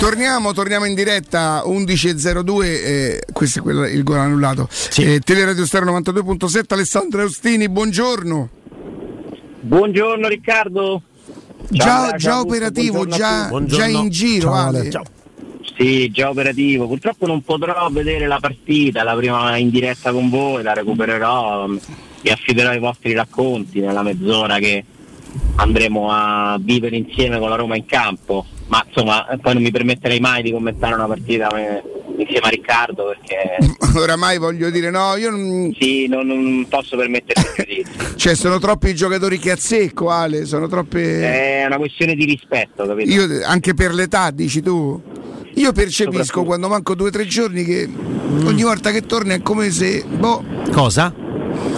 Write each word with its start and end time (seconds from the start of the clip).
Torniamo, 0.00 0.54
torniamo 0.54 0.86
in 0.86 0.94
diretta 0.94 1.62
11.02, 1.66 2.62
eh, 2.62 3.22
questo 3.34 3.58
è 3.58 3.62
quello, 3.62 3.86
il 3.86 4.02
gol 4.02 4.16
annullato. 4.16 4.66
Sì. 4.70 5.02
Eh, 5.02 5.20
Teleradio 5.20 5.66
Stereo 5.66 5.92
92.7, 5.92 6.62
Alessandro 6.68 7.20
Austini, 7.20 7.68
buongiorno. 7.68 8.48
Buongiorno 9.60 10.26
Riccardo. 10.26 11.02
Ciao, 11.72 12.10
già, 12.12 12.16
già 12.16 12.40
operativo, 12.40 13.06
già, 13.06 13.50
già, 13.66 13.86
in 13.86 14.08
giro. 14.08 14.48
Ciao, 14.48 14.68
Ale. 14.68 14.90
Ciao. 14.90 15.04
Sì, 15.76 16.10
già 16.10 16.30
operativo. 16.30 16.86
Purtroppo 16.86 17.26
non 17.26 17.42
potrò 17.42 17.86
vedere 17.90 18.26
la 18.26 18.38
partita, 18.40 19.02
la 19.02 19.14
prima 19.14 19.58
in 19.58 19.68
diretta 19.68 20.12
con 20.12 20.30
voi, 20.30 20.62
la 20.62 20.72
recupererò, 20.72 21.68
vi 22.22 22.30
affiderò 22.30 22.72
i 22.72 22.78
vostri 22.78 23.12
racconti 23.12 23.80
nella 23.80 24.02
mezz'ora 24.02 24.58
che 24.58 24.82
andremo 25.56 26.10
a 26.10 26.58
vivere 26.58 26.96
insieme 26.96 27.38
con 27.38 27.50
la 27.50 27.56
Roma 27.56 27.76
in 27.76 27.84
campo 27.84 28.46
ma 28.70 28.84
insomma 28.86 29.26
poi 29.40 29.54
non 29.54 29.62
mi 29.62 29.70
permetterei 29.70 30.20
mai 30.20 30.42
di 30.42 30.52
commentare 30.52 30.94
una 30.94 31.06
partita 31.06 31.48
eh, 31.48 31.82
insieme 32.16 32.46
a 32.46 32.48
Riccardo 32.50 33.06
perché 33.06 33.58
oramai 33.98 34.38
voglio 34.38 34.70
dire 34.70 34.90
no 34.90 35.16
io 35.16 35.30
non 35.30 35.74
sì 35.78 36.06
non, 36.06 36.26
non 36.26 36.66
posso 36.68 36.96
permettermi 36.96 37.84
cioè 38.16 38.34
sono 38.34 38.58
troppi 38.60 38.90
i 38.90 38.94
giocatori 38.94 39.38
che 39.38 39.50
azzecco 39.50 40.08
Ale 40.08 40.46
sono 40.46 40.68
troppe 40.68 41.62
è 41.62 41.66
una 41.66 41.78
questione 41.78 42.14
di 42.14 42.24
rispetto 42.24 42.86
capito? 42.86 43.10
io 43.10 43.44
anche 43.44 43.74
per 43.74 43.92
l'età 43.92 44.30
dici 44.30 44.62
tu 44.62 45.02
io 45.54 45.72
percepisco 45.72 46.44
quando 46.44 46.68
manco 46.68 46.94
due 46.94 47.08
o 47.08 47.10
tre 47.10 47.26
giorni 47.26 47.64
che 47.64 47.88
ogni 48.44 48.62
volta 48.62 48.92
che 48.92 49.02
torni 49.02 49.34
è 49.34 49.42
come 49.42 49.70
se 49.70 50.04
boh 50.04 50.44
cosa? 50.70 51.12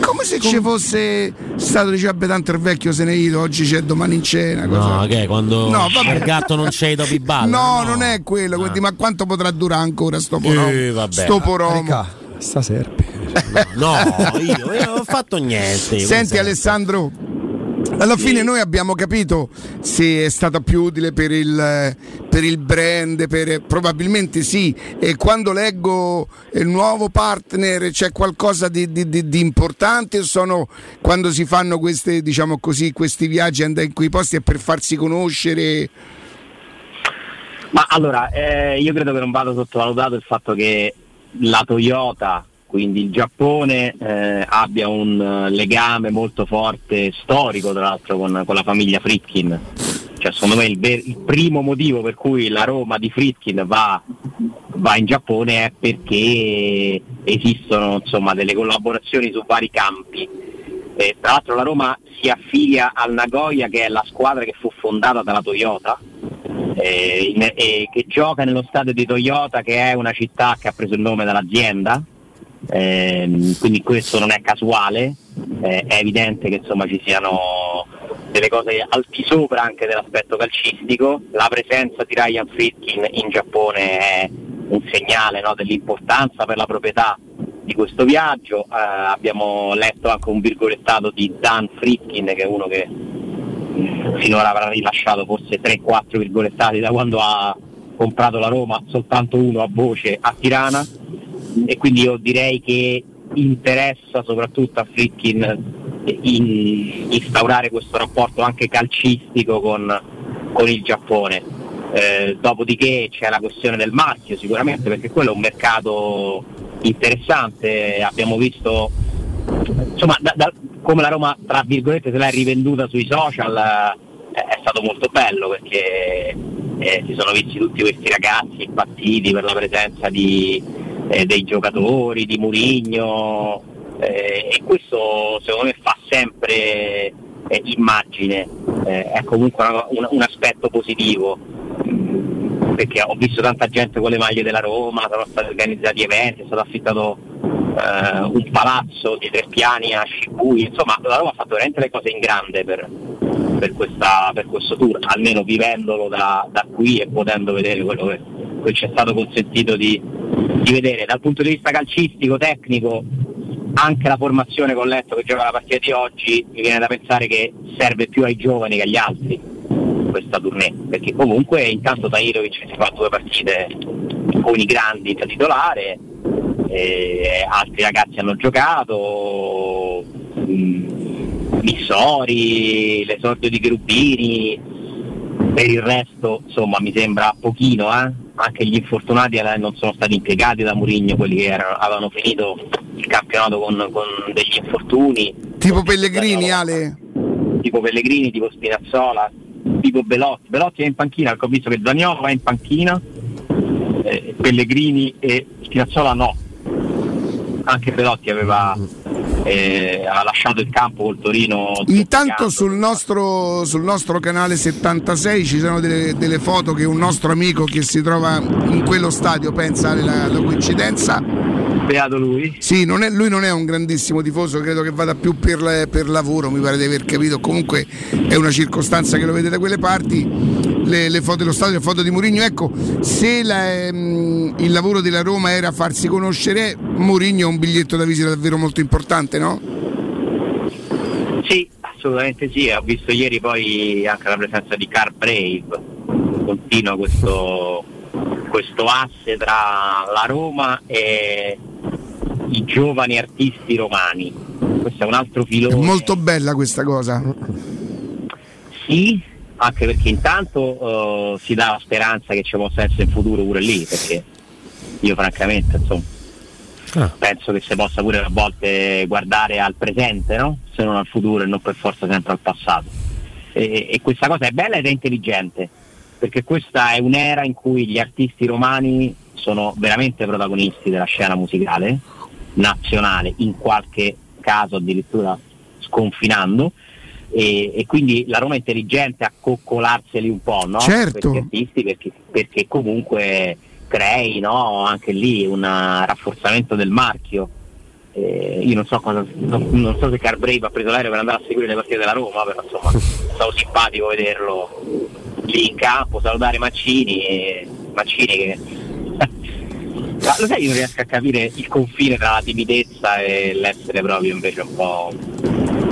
Come 0.00 0.24
se 0.24 0.38
ci 0.40 0.60
fosse 0.60 1.32
stato 1.56 1.90
diceva 1.90 2.14
tanto 2.26 2.52
il 2.52 2.58
vecchio 2.58 2.92
se 2.92 3.04
ne 3.04 3.14
ido 3.14 3.40
oggi 3.40 3.64
c'è 3.64 3.82
domani 3.82 4.16
in 4.16 4.22
cena 4.22 4.66
cosa. 4.66 4.96
no 4.96 5.06
che 5.06 5.26
quando 5.26 5.68
no, 5.68 5.86
il 6.12 6.18
gatto 6.20 6.54
non 6.54 6.68
c'è 6.68 6.88
i 6.88 7.18
balli 7.18 7.50
no, 7.50 7.82
no, 7.82 7.90
non 7.90 8.02
è 8.02 8.22
quello 8.22 8.62
ah. 8.62 8.80
ma 8.80 8.92
quanto 8.92 9.26
potrà 9.26 9.50
durare 9.50 9.82
ancora 9.82 10.20
sto 10.20 10.38
poromo 10.38 10.68
eh, 10.68 11.06
sto 11.10 11.40
poromo 11.40 12.06
sta 12.38 12.60
serpe. 12.60 13.10
No 13.74 13.94
io, 14.38 14.72
io 14.72 14.84
non 14.84 14.98
ho 14.98 15.04
fatto 15.04 15.36
niente 15.36 15.98
senti 16.00 16.38
Alessandro 16.38 17.10
alla 17.98 18.16
fine 18.16 18.42
noi 18.42 18.60
abbiamo 18.60 18.94
capito 18.94 19.48
se 19.80 20.24
è 20.24 20.28
stata 20.28 20.60
più 20.60 20.82
utile 20.82 21.12
per 21.12 21.30
il, 21.30 21.96
per 22.28 22.44
il 22.44 22.58
brand, 22.58 23.28
per, 23.28 23.62
probabilmente 23.62 24.42
sì. 24.42 24.74
E 24.98 25.16
quando 25.16 25.52
leggo 25.52 26.28
il 26.54 26.66
nuovo 26.66 27.08
partner 27.08 27.90
c'è 27.90 28.10
qualcosa 28.12 28.68
di, 28.68 28.90
di, 28.90 29.08
di, 29.08 29.28
di 29.28 29.40
importante 29.40 30.18
o 30.18 30.22
sono 30.22 30.68
quando 31.00 31.30
si 31.30 31.44
fanno 31.44 31.78
queste, 31.78 32.22
diciamo 32.22 32.58
così, 32.58 32.92
questi 32.92 33.26
viaggi 33.26 33.62
andare 33.62 33.86
in 33.86 33.92
quei 33.92 34.08
posti 34.08 34.36
è 34.36 34.40
per 34.40 34.58
farsi 34.58 34.96
conoscere? 34.96 35.88
Ma 37.70 37.86
allora, 37.88 38.28
eh, 38.28 38.78
io 38.80 38.92
credo 38.92 39.12
che 39.12 39.18
non 39.18 39.30
vada 39.30 39.52
sottovalutato 39.54 40.14
il 40.14 40.24
fatto 40.26 40.52
che 40.52 40.94
la 41.38 41.62
Toyota 41.64 42.44
quindi 42.72 43.02
il 43.02 43.10
Giappone 43.10 43.94
eh, 44.00 44.46
abbia 44.48 44.88
un 44.88 45.20
uh, 45.20 45.54
legame 45.54 46.08
molto 46.08 46.46
forte, 46.46 47.12
storico 47.12 47.72
tra 47.72 47.82
l'altro 47.82 48.16
con, 48.16 48.44
con 48.46 48.54
la 48.54 48.62
famiglia 48.62 48.98
Fritkin. 48.98 49.60
Cioè, 50.16 50.32
secondo 50.32 50.56
me 50.56 50.64
il, 50.64 50.78
ver- 50.78 51.06
il, 51.06 51.18
primo 51.18 51.60
motivo 51.60 52.00
per 52.00 52.14
cui 52.14 52.48
la 52.48 52.64
Roma 52.64 52.96
di 52.96 53.10
Fritkin 53.10 53.64
va, 53.66 54.02
va 54.06 54.96
in 54.96 55.04
Giappone 55.04 55.66
è 55.66 55.72
perché 55.78 57.02
esistono 57.24 58.00
insomma, 58.02 58.32
delle 58.32 58.54
collaborazioni 58.54 59.30
su 59.32 59.44
vari 59.46 59.68
campi. 59.68 60.26
Eh, 60.96 61.16
tra 61.20 61.32
l'altro 61.32 61.54
la 61.54 61.64
Roma 61.64 61.98
si 62.22 62.30
affilia 62.30 62.92
al 62.94 63.12
Nagoya 63.12 63.68
che 63.68 63.84
è 63.84 63.88
la 63.90 64.02
squadra 64.06 64.44
che 64.44 64.54
fu 64.58 64.70
fondata 64.78 65.22
dalla 65.22 65.42
Toyota 65.42 65.98
eh, 66.76 67.32
in, 67.34 67.42
eh, 67.42 67.88
che 67.92 68.04
gioca 68.08 68.44
nello 68.44 68.64
stadio 68.66 68.94
di 68.94 69.04
Toyota 69.04 69.60
che 69.60 69.76
è 69.76 69.92
una 69.92 70.12
città 70.12 70.56
che 70.58 70.68
ha 70.68 70.72
preso 70.72 70.94
il 70.94 71.00
nome 71.00 71.24
dall'azienda 71.24 72.02
eh, 72.68 73.56
quindi 73.58 73.82
questo 73.82 74.18
non 74.18 74.30
è 74.30 74.40
casuale, 74.40 75.14
eh, 75.62 75.84
è 75.86 75.96
evidente 75.96 76.48
che 76.48 76.56
insomma, 76.56 76.86
ci 76.86 77.00
siano 77.04 77.86
delle 78.30 78.48
cose 78.48 78.84
al 78.88 79.04
di 79.08 79.24
sopra 79.26 79.62
anche 79.62 79.86
dell'aspetto 79.86 80.36
calcistico, 80.36 81.20
la 81.32 81.48
presenza 81.50 82.04
di 82.04 82.14
Ryan 82.14 82.46
Fritkin 82.46 83.06
in 83.10 83.28
Giappone 83.28 83.98
è 83.98 84.30
un 84.68 84.82
segnale 84.90 85.40
no, 85.40 85.54
dell'importanza 85.54 86.44
per 86.46 86.56
la 86.56 86.66
proprietà 86.66 87.18
di 87.64 87.74
questo 87.74 88.04
viaggio, 88.04 88.64
eh, 88.64 88.66
abbiamo 88.70 89.74
letto 89.74 90.08
anche 90.08 90.30
un 90.30 90.40
virgolettato 90.40 91.10
di 91.10 91.32
Dan 91.38 91.68
Fritkin 91.78 92.26
che 92.26 92.42
è 92.42 92.46
uno 92.46 92.66
che 92.66 92.88
finora 94.18 94.50
avrà 94.50 94.68
rilasciato 94.68 95.24
forse 95.24 95.60
3-4 95.60 96.18
virgolettati 96.18 96.80
da 96.80 96.90
quando 96.90 97.18
ha 97.20 97.56
comprato 97.96 98.38
la 98.38 98.48
Roma, 98.48 98.82
soltanto 98.86 99.36
uno 99.36 99.62
a 99.62 99.68
voce 99.70 100.18
a 100.20 100.34
Tirana 100.38 100.84
e 101.66 101.76
quindi 101.76 102.02
io 102.02 102.16
direi 102.16 102.60
che 102.60 103.02
interessa 103.34 104.22
soprattutto 104.22 104.80
a 104.80 104.86
Fritkin 104.90 106.02
in, 106.04 107.06
instaurare 107.10 107.70
questo 107.70 107.96
rapporto 107.96 108.42
anche 108.42 108.68
calcistico 108.68 109.60
con, 109.60 110.00
con 110.52 110.68
il 110.68 110.82
Giappone. 110.82 111.60
Eh, 111.94 112.38
dopodiché 112.40 113.08
c'è 113.10 113.28
la 113.28 113.38
questione 113.38 113.76
del 113.76 113.92
marchio 113.92 114.36
sicuramente 114.38 114.88
perché 114.88 115.10
quello 115.10 115.32
è 115.32 115.34
un 115.34 115.40
mercato 115.40 116.42
interessante, 116.82 118.02
abbiamo 118.02 118.38
visto 118.38 118.90
insomma 119.92 120.16
da, 120.20 120.32
da, 120.34 120.50
come 120.80 121.02
la 121.02 121.08
Roma 121.08 121.36
tra 121.46 121.62
virgolette 121.66 122.10
se 122.10 122.16
l'è 122.16 122.30
rivenduta 122.30 122.88
sui 122.88 123.06
social 123.06 123.56
eh, 124.32 124.40
è 124.40 124.58
stato 124.60 124.80
molto 124.80 125.08
bello 125.12 125.48
perché 125.50 126.34
eh, 126.78 127.04
si 127.06 127.14
sono 127.16 127.32
visti 127.32 127.58
tutti 127.58 127.82
questi 127.82 128.08
ragazzi 128.08 128.62
impazziti 128.62 129.30
per 129.30 129.44
la 129.44 129.52
presenza 129.52 130.08
di, 130.08 130.62
eh, 131.12 131.26
dei 131.26 131.44
giocatori, 131.44 132.24
di 132.24 132.38
Murigno 132.38 133.62
eh, 134.00 134.48
e 134.50 134.62
questo 134.64 135.38
secondo 135.42 135.66
me 135.66 135.76
fa 135.80 135.94
sempre 136.08 137.12
eh, 137.48 137.62
immagine, 137.64 138.48
eh, 138.86 139.12
è 139.12 139.22
comunque 139.22 139.64
una, 139.90 140.08
un, 140.10 140.22
aspetto 140.22 140.68
positivo. 140.68 141.38
Perché 142.74 143.02
ho 143.02 143.14
visto 143.14 143.42
tanta 143.42 143.66
gente 143.66 144.00
con 144.00 144.10
le 144.10 144.16
maglie 144.16 144.42
della 144.42 144.60
Roma, 144.60 145.06
sono 145.10 145.26
stati 145.28 145.48
organizzati 145.48 146.02
eventi, 146.02 146.40
è 146.40 146.46
stato 146.46 146.62
affittato 146.62 147.18
eh, 147.42 148.20
un 148.22 148.50
palazzo 148.50 149.18
di 149.18 149.28
tre 149.30 149.44
piani 149.48 149.92
a 149.92 150.02
Shibuya, 150.06 150.68
insomma 150.68 150.98
la 151.02 151.16
Roma 151.18 151.30
ha 151.30 151.34
fatto 151.34 151.50
veramente 151.50 151.80
le 151.80 151.90
cose 151.90 152.08
in 152.08 152.18
grande 152.18 152.64
per, 152.64 152.88
per, 153.58 153.72
questa, 153.74 154.30
per 154.32 154.46
questo 154.46 154.76
tour, 154.76 154.98
almeno 155.02 155.42
vivendolo 155.42 156.08
da, 156.08 156.48
da, 156.50 156.66
qui 156.72 156.98
e 156.98 157.08
potendo 157.08 157.52
vedere 157.52 157.82
quello 157.82 158.06
che, 158.06 158.20
che 158.64 158.72
ci 158.72 158.86
è 158.86 158.88
stato 158.90 159.12
consentito 159.12 159.76
di, 159.76 160.00
di 160.62 160.72
vedere 160.72 161.04
dal 161.04 161.20
punto 161.20 161.42
di 161.42 161.50
vista 161.50 161.70
calcistico, 161.70 162.36
tecnico, 162.36 163.04
anche 163.74 164.08
la 164.08 164.16
formazione 164.16 164.74
con 164.74 164.88
Letto 164.88 165.16
che 165.16 165.24
gioca 165.24 165.44
la 165.44 165.50
partita 165.50 165.78
di 165.78 165.92
oggi 165.92 166.44
mi 166.52 166.60
viene 166.60 166.78
da 166.78 166.86
pensare 166.86 167.26
che 167.26 167.52
serve 167.78 168.06
più 168.08 168.24
ai 168.24 168.36
giovani 168.36 168.76
che 168.76 168.82
agli 168.82 168.96
altri 168.96 169.40
questa 170.10 170.38
tournée 170.38 170.72
perché 170.90 171.14
comunque 171.14 171.62
intanto 171.62 172.08
Tairovic 172.08 172.66
si 172.68 172.74
fa 172.76 172.92
due 172.94 173.08
partite 173.08 173.68
con 174.42 174.58
i 174.58 174.64
grandi 174.66 175.14
da 175.14 175.24
titolare 175.24 175.98
altri 177.48 177.82
ragazzi 177.82 178.18
hanno 178.18 178.36
giocato 178.36 180.04
mh, 180.34 181.00
Missori, 181.62 183.04
l'esordio 183.04 183.48
di 183.48 183.58
Grubini 183.58 184.60
per 185.54 185.68
il 185.68 185.82
resto 185.82 186.42
insomma 186.46 186.78
mi 186.80 186.92
sembra 186.94 187.34
pochino 187.38 187.88
eh? 187.92 188.21
Anche 188.34 188.64
gli 188.64 188.76
infortunati 188.76 189.40
non 189.58 189.74
sono 189.76 189.92
stati 189.92 190.14
impiegati 190.14 190.62
da 190.62 190.74
Murigno, 190.74 191.16
quelli 191.16 191.36
che 191.36 191.46
erano, 191.46 191.76
avevano 191.76 192.10
finito 192.10 192.58
il 192.94 193.06
campionato 193.06 193.60
con, 193.60 193.88
con 193.92 194.04
degli 194.32 194.58
infortuni. 194.62 195.34
Tipo 195.58 195.82
Pellegrini, 195.82 196.50
Ale? 196.50 196.96
Tipo 197.60 197.80
Pellegrini, 197.80 198.30
tipo 198.30 198.50
Spinazzola, 198.50 199.30
tipo 199.80 200.02
Belotti. 200.02 200.48
Belotti 200.48 200.82
è 200.82 200.86
in 200.86 200.94
panchina, 200.94 201.36
ho 201.38 201.46
visto 201.46 201.70
che 201.70 201.80
Zaniolo 201.84 202.24
è 202.26 202.32
in 202.32 202.42
panchina, 202.42 203.00
eh, 204.04 204.34
Pellegrini 204.40 205.14
e 205.18 205.46
Spinazzola 205.62 206.14
no. 206.14 206.36
Anche 207.64 207.92
Belotti 207.92 208.30
aveva 208.30 208.76
eh, 209.44 210.04
ha 210.06 210.22
lasciato 210.22 210.60
il 210.60 210.70
campo 210.70 211.04
col 211.04 211.18
Torino. 211.20 211.82
Intanto 211.86 212.48
sul 212.48 212.72
nostro, 212.72 213.64
sul 213.64 213.82
nostro, 213.82 214.20
canale 214.20 214.56
76 214.56 215.44
ci 215.44 215.58
sono 215.58 215.80
delle, 215.80 216.14
delle, 216.16 216.38
foto 216.38 216.72
che 216.74 216.84
un 216.84 216.98
nostro 216.98 217.32
amico 217.32 217.64
che 217.64 217.82
si 217.82 218.02
trova 218.02 218.36
in 218.36 218.84
quello 218.84 219.10
stadio 219.10 219.52
pensa 219.52 219.90
alla, 219.90 220.28
coincidenza. 220.28 221.22
Beato 221.86 222.18
lui. 222.18 222.56
Sì, 222.58 222.84
non 222.84 223.02
è, 223.02 223.10
lui 223.10 223.28
non 223.28 223.44
è 223.44 223.50
un 223.50 223.64
grandissimo 223.64 224.22
tifoso, 224.22 224.60
credo 224.60 224.82
che 224.82 224.90
vada 224.90 225.14
più 225.14 225.38
per, 225.38 225.88
per, 225.88 226.08
lavoro, 226.08 226.50
mi 226.50 226.60
pare 226.60 226.76
di 226.76 226.84
aver 226.84 227.04
capito. 227.04 227.40
Comunque 227.40 227.86
è 228.28 228.34
una 228.34 228.50
circostanza 228.50 229.18
che 229.18 229.24
lo 229.24 229.32
vede 229.32 229.48
da 229.48 229.58
quelle 229.58 229.78
parti. 229.78 230.26
Le, 230.84 231.08
le 231.08 231.20
foto 231.20 231.38
dello 231.38 231.52
stadio, 231.52 231.74
le 231.74 231.80
foto 231.80 232.02
di 232.02 232.10
Mourinho. 232.10 232.42
Ecco, 232.42 232.72
se 233.00 233.42
la, 233.42 233.86
ehm, 233.86 234.54
il 234.58 234.72
lavoro 234.72 235.00
della 235.00 235.22
Roma 235.22 235.52
era 235.52 235.72
farsi 235.72 236.08
conoscere, 236.08 236.76
Mourinho 236.76 237.40
è 237.40 237.44
un 237.44 237.58
biglietto 237.58 237.96
da 237.96 238.04
visita 238.04 238.28
davvero 238.28 238.56
molto 238.56 238.80
importante, 238.80 239.38
no? 239.38 239.60
Sì, 241.44 241.68
assolutamente 241.80 242.50
sì. 242.52 242.68
Ho 242.68 242.82
visto 242.82 243.12
ieri 243.12 243.40
poi 243.40 244.06
anche 244.06 244.28
la 244.28 244.36
presenza 244.36 244.76
di 244.76 244.88
Car 244.88 245.12
Brave. 245.12 245.90
Continua 246.44 246.96
questo 246.96 247.84
questo 248.52 248.84
asse 248.84 249.38
tra 249.38 250.04
la 250.12 250.24
Roma 250.26 250.82
e 250.86 251.58
i 252.52 252.64
giovani 252.64 253.18
artisti 253.18 253.76
romani. 253.76 254.32
Questo 254.80 255.04
è 255.04 255.06
un 255.06 255.14
altro 255.14 255.44
filone. 255.44 255.74
È 255.74 255.78
molto 255.78 256.16
bella 256.16 256.54
questa 256.54 256.84
cosa. 256.84 257.22
Sì, 258.86 259.20
anche 259.56 259.86
perché 259.86 260.08
intanto 260.08 260.60
uh, 260.60 261.38
si 261.38 261.54
dà 261.54 261.72
la 261.72 261.78
speranza 261.80 262.34
che 262.34 262.42
ci 262.42 262.56
possa 262.56 262.82
essere 262.82 263.04
in 263.04 263.10
futuro 263.10 263.42
pure 263.42 263.60
lì, 263.60 263.86
perché 263.88 264.24
io 265.00 265.14
francamente 265.14 265.76
insomma 265.76 266.02
ah. 266.94 267.10
penso 267.18 267.52
che 267.52 267.60
si 267.60 267.74
possa 267.74 268.02
pure 268.02 268.18
a 268.18 268.28
volte 268.30 269.04
guardare 269.06 269.58
al 269.58 269.74
presente, 269.74 270.36
no? 270.36 270.58
se 270.74 270.84
non 270.84 270.96
al 270.96 271.06
futuro 271.06 271.44
e 271.44 271.46
non 271.46 271.60
per 271.60 271.74
forza 271.74 272.06
sempre 272.08 272.32
al 272.32 272.38
passato. 272.38 272.88
E, 273.52 273.88
e 273.90 274.00
questa 274.02 274.28
cosa 274.28 274.46
è 274.46 274.50
bella 274.50 274.76
ed 274.76 274.86
è 274.86 274.90
intelligente, 274.90 275.68
perché 276.18 276.42
questa 276.44 276.92
è 276.92 276.98
un'era 276.98 277.44
in 277.44 277.54
cui 277.54 277.86
gli 277.86 277.98
artisti 277.98 278.46
romani 278.46 279.14
sono 279.34 279.74
veramente 279.76 280.26
protagonisti 280.26 280.90
della 280.90 281.04
scena 281.04 281.34
musicale 281.34 281.98
nazionale, 282.54 283.32
in 283.36 283.56
qualche 283.58 284.16
caso 284.40 284.76
addirittura 284.76 285.38
sconfinando. 285.78 286.72
E, 287.30 287.72
e, 287.74 287.86
quindi 287.86 288.24
la 288.26 288.38
Roma 288.38 288.54
è 288.54 288.58
intelligente 288.58 289.24
a 289.24 289.32
coccolarseli 289.38 290.28
un 290.28 290.42
po' 290.42 290.64
no? 290.66 290.80
certo. 290.80 291.30
per 291.30 291.40
artisti 291.40 291.82
perché, 291.82 292.12
perché 292.30 292.66
comunque 292.68 293.56
crei 293.88 294.38
no? 294.38 294.84
anche 294.84 295.12
lì 295.12 295.46
un 295.46 295.62
rafforzamento 295.62 296.74
del 296.74 296.90
marchio. 296.90 297.48
Eh, 298.14 298.60
io 298.62 298.74
non 298.74 298.84
so, 298.84 299.00
cosa, 299.00 299.24
non, 299.36 299.68
non 299.70 299.96
so 299.98 300.10
se 300.10 300.18
Carbrave 300.18 300.66
ha 300.66 300.70
preso 300.70 300.90
l'aereo 300.90 301.10
per 301.10 301.20
andare 301.20 301.38
a 301.38 301.46
seguire 301.46 301.68
le 301.68 301.74
partite 301.74 301.96
della 301.96 302.12
Roma, 302.12 302.44
però 302.44 302.62
insomma 302.62 302.90
è 302.90 303.32
stato 303.32 303.52
simpatico 303.56 304.08
vederlo 304.08 305.08
lì 305.44 305.70
in 305.70 305.76
campo, 305.76 306.20
salutare 306.20 306.58
Mancini 306.58 307.24
e 307.24 307.66
Mancini 307.94 308.36
che 308.36 308.58
Ma 310.24 310.36
lo 310.38 310.46
sai, 310.46 310.62
io 310.62 310.68
non 310.68 310.76
riesco 310.76 311.00
a 311.00 311.04
capire 311.04 311.50
il 311.54 311.66
confine 311.68 312.16
tra 312.16 312.32
la 312.32 312.42
timidezza 312.44 313.16
e 313.16 313.54
l'essere 313.54 314.02
proprio 314.02 314.32
invece 314.32 314.60
un 314.60 314.74
po', 314.74 315.12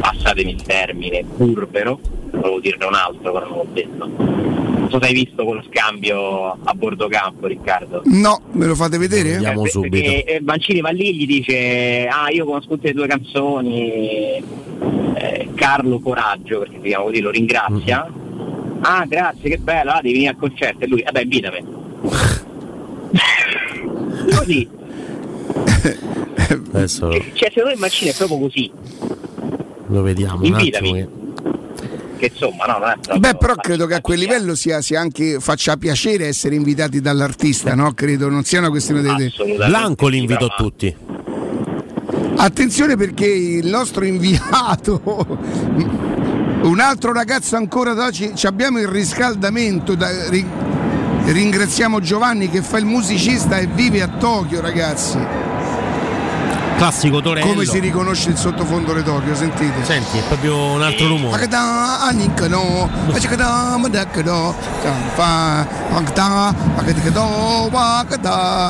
passatemi 0.00 0.52
il 0.52 0.62
termine, 0.62 1.24
burbero, 1.24 1.98
volevo 2.30 2.60
dirne 2.60 2.84
un 2.84 2.94
altro, 2.94 3.32
però 3.32 3.48
non 3.48 3.56
l'ho 3.58 3.66
detto. 3.72 4.06
Non 4.06 4.88
so 4.88 5.00
se 5.00 5.08
hai 5.08 5.14
visto 5.14 5.44
quello 5.44 5.64
scambio 5.68 6.58
a 6.62 6.74
bordo 6.74 7.08
campo, 7.08 7.46
Riccardo. 7.46 8.02
No, 8.06 8.40
me 8.52 8.66
lo 8.66 8.74
fate 8.74 8.98
vedere? 8.98 9.34
Andiamo 9.34 9.64
eh, 9.64 9.68
subito. 9.68 10.10
Perché 10.10 10.40
Mancini 10.42 10.80
va 10.80 10.90
lì 10.90 11.08
e 11.08 11.12
gli 11.12 11.26
dice, 11.26 12.06
ah 12.06 12.30
io 12.30 12.44
conosco 12.44 12.68
tutte 12.70 12.88
le 12.88 12.94
tue 12.94 13.06
canzoni, 13.06 14.42
eh, 15.14 15.48
Carlo 15.54 15.98
Coraggio, 16.00 16.60
perché 16.60 16.78
si 16.80 16.88
chiama 16.88 17.04
così, 17.04 17.20
lo 17.20 17.30
ringrazia. 17.30 18.06
Mm-hmm. 18.08 18.82
Ah 18.82 19.04
grazie, 19.06 19.50
che 19.50 19.58
bello, 19.58 19.90
ah, 19.90 20.00
devi 20.00 20.12
venire 20.12 20.30
al 20.30 20.36
concerto 20.36 20.84
e 20.84 20.88
lui, 20.88 21.02
vabbè 21.02 21.20
invitami. 21.20 21.64
così. 24.36 24.68
Adesso... 26.72 27.10
Cioè, 27.10 27.50
secondo 27.50 27.70
me 27.70 27.76
Mancini 27.76 28.10
è 28.10 28.14
proprio 28.14 28.38
così. 28.38 28.70
Lo 29.86 30.02
vediamo. 30.02 30.44
Invitami. 30.44 31.18
Che 32.16 32.26
insomma, 32.26 32.66
no, 32.66 32.78
non 32.78 32.90
è 32.90 32.98
proprio 33.00 33.18
Beh, 33.18 33.36
però 33.36 33.54
credo 33.54 33.86
che 33.86 33.94
a 33.94 34.00
quel 34.02 34.18
livello 34.18 34.54
sia, 34.54 34.82
sia, 34.82 35.00
anche 35.00 35.40
faccia 35.40 35.76
piacere 35.76 36.26
essere 36.26 36.54
invitati 36.54 37.00
dall'artista, 37.00 37.74
no? 37.74 37.94
Credo 37.94 38.28
non 38.28 38.44
sia 38.44 38.58
una 38.58 38.68
questione 38.68 39.02
di. 39.02 39.32
Blanco 39.56 40.06
li 40.08 40.18
invito 40.18 40.44
a 40.44 40.54
tutti. 40.56 40.94
Attenzione 42.36 42.96
perché 42.96 43.26
il 43.26 43.66
nostro 43.66 44.04
inviato, 44.04 45.00
un 46.62 46.80
altro 46.80 47.12
ragazzo 47.12 47.56
ancora 47.56 47.94
da 47.94 48.06
oggi, 48.06 48.32
abbiamo 48.44 48.78
il 48.78 48.88
riscaldamento 48.88 49.94
da, 49.94 50.08
Ringraziamo 51.32 52.00
Giovanni 52.00 52.50
che 52.50 52.60
fa 52.60 52.78
il 52.78 52.86
musicista 52.86 53.58
e 53.58 53.66
vive 53.66 54.02
a 54.02 54.08
Tokyo, 54.08 54.60
ragazzi. 54.60 55.16
Classico 56.76 57.20
Torello. 57.20 57.46
Come 57.46 57.64
si 57.66 57.78
riconosce 57.78 58.30
il 58.30 58.36
sottofondo 58.36 58.92
di 58.94 59.04
Tokyo, 59.04 59.36
sentite? 59.36 59.84
Senti, 59.84 60.18
è 60.18 60.22
proprio 60.22 60.56
un 60.56 60.82
altro 60.82 61.06
rumore. 61.06 61.30
Ma 61.30 61.36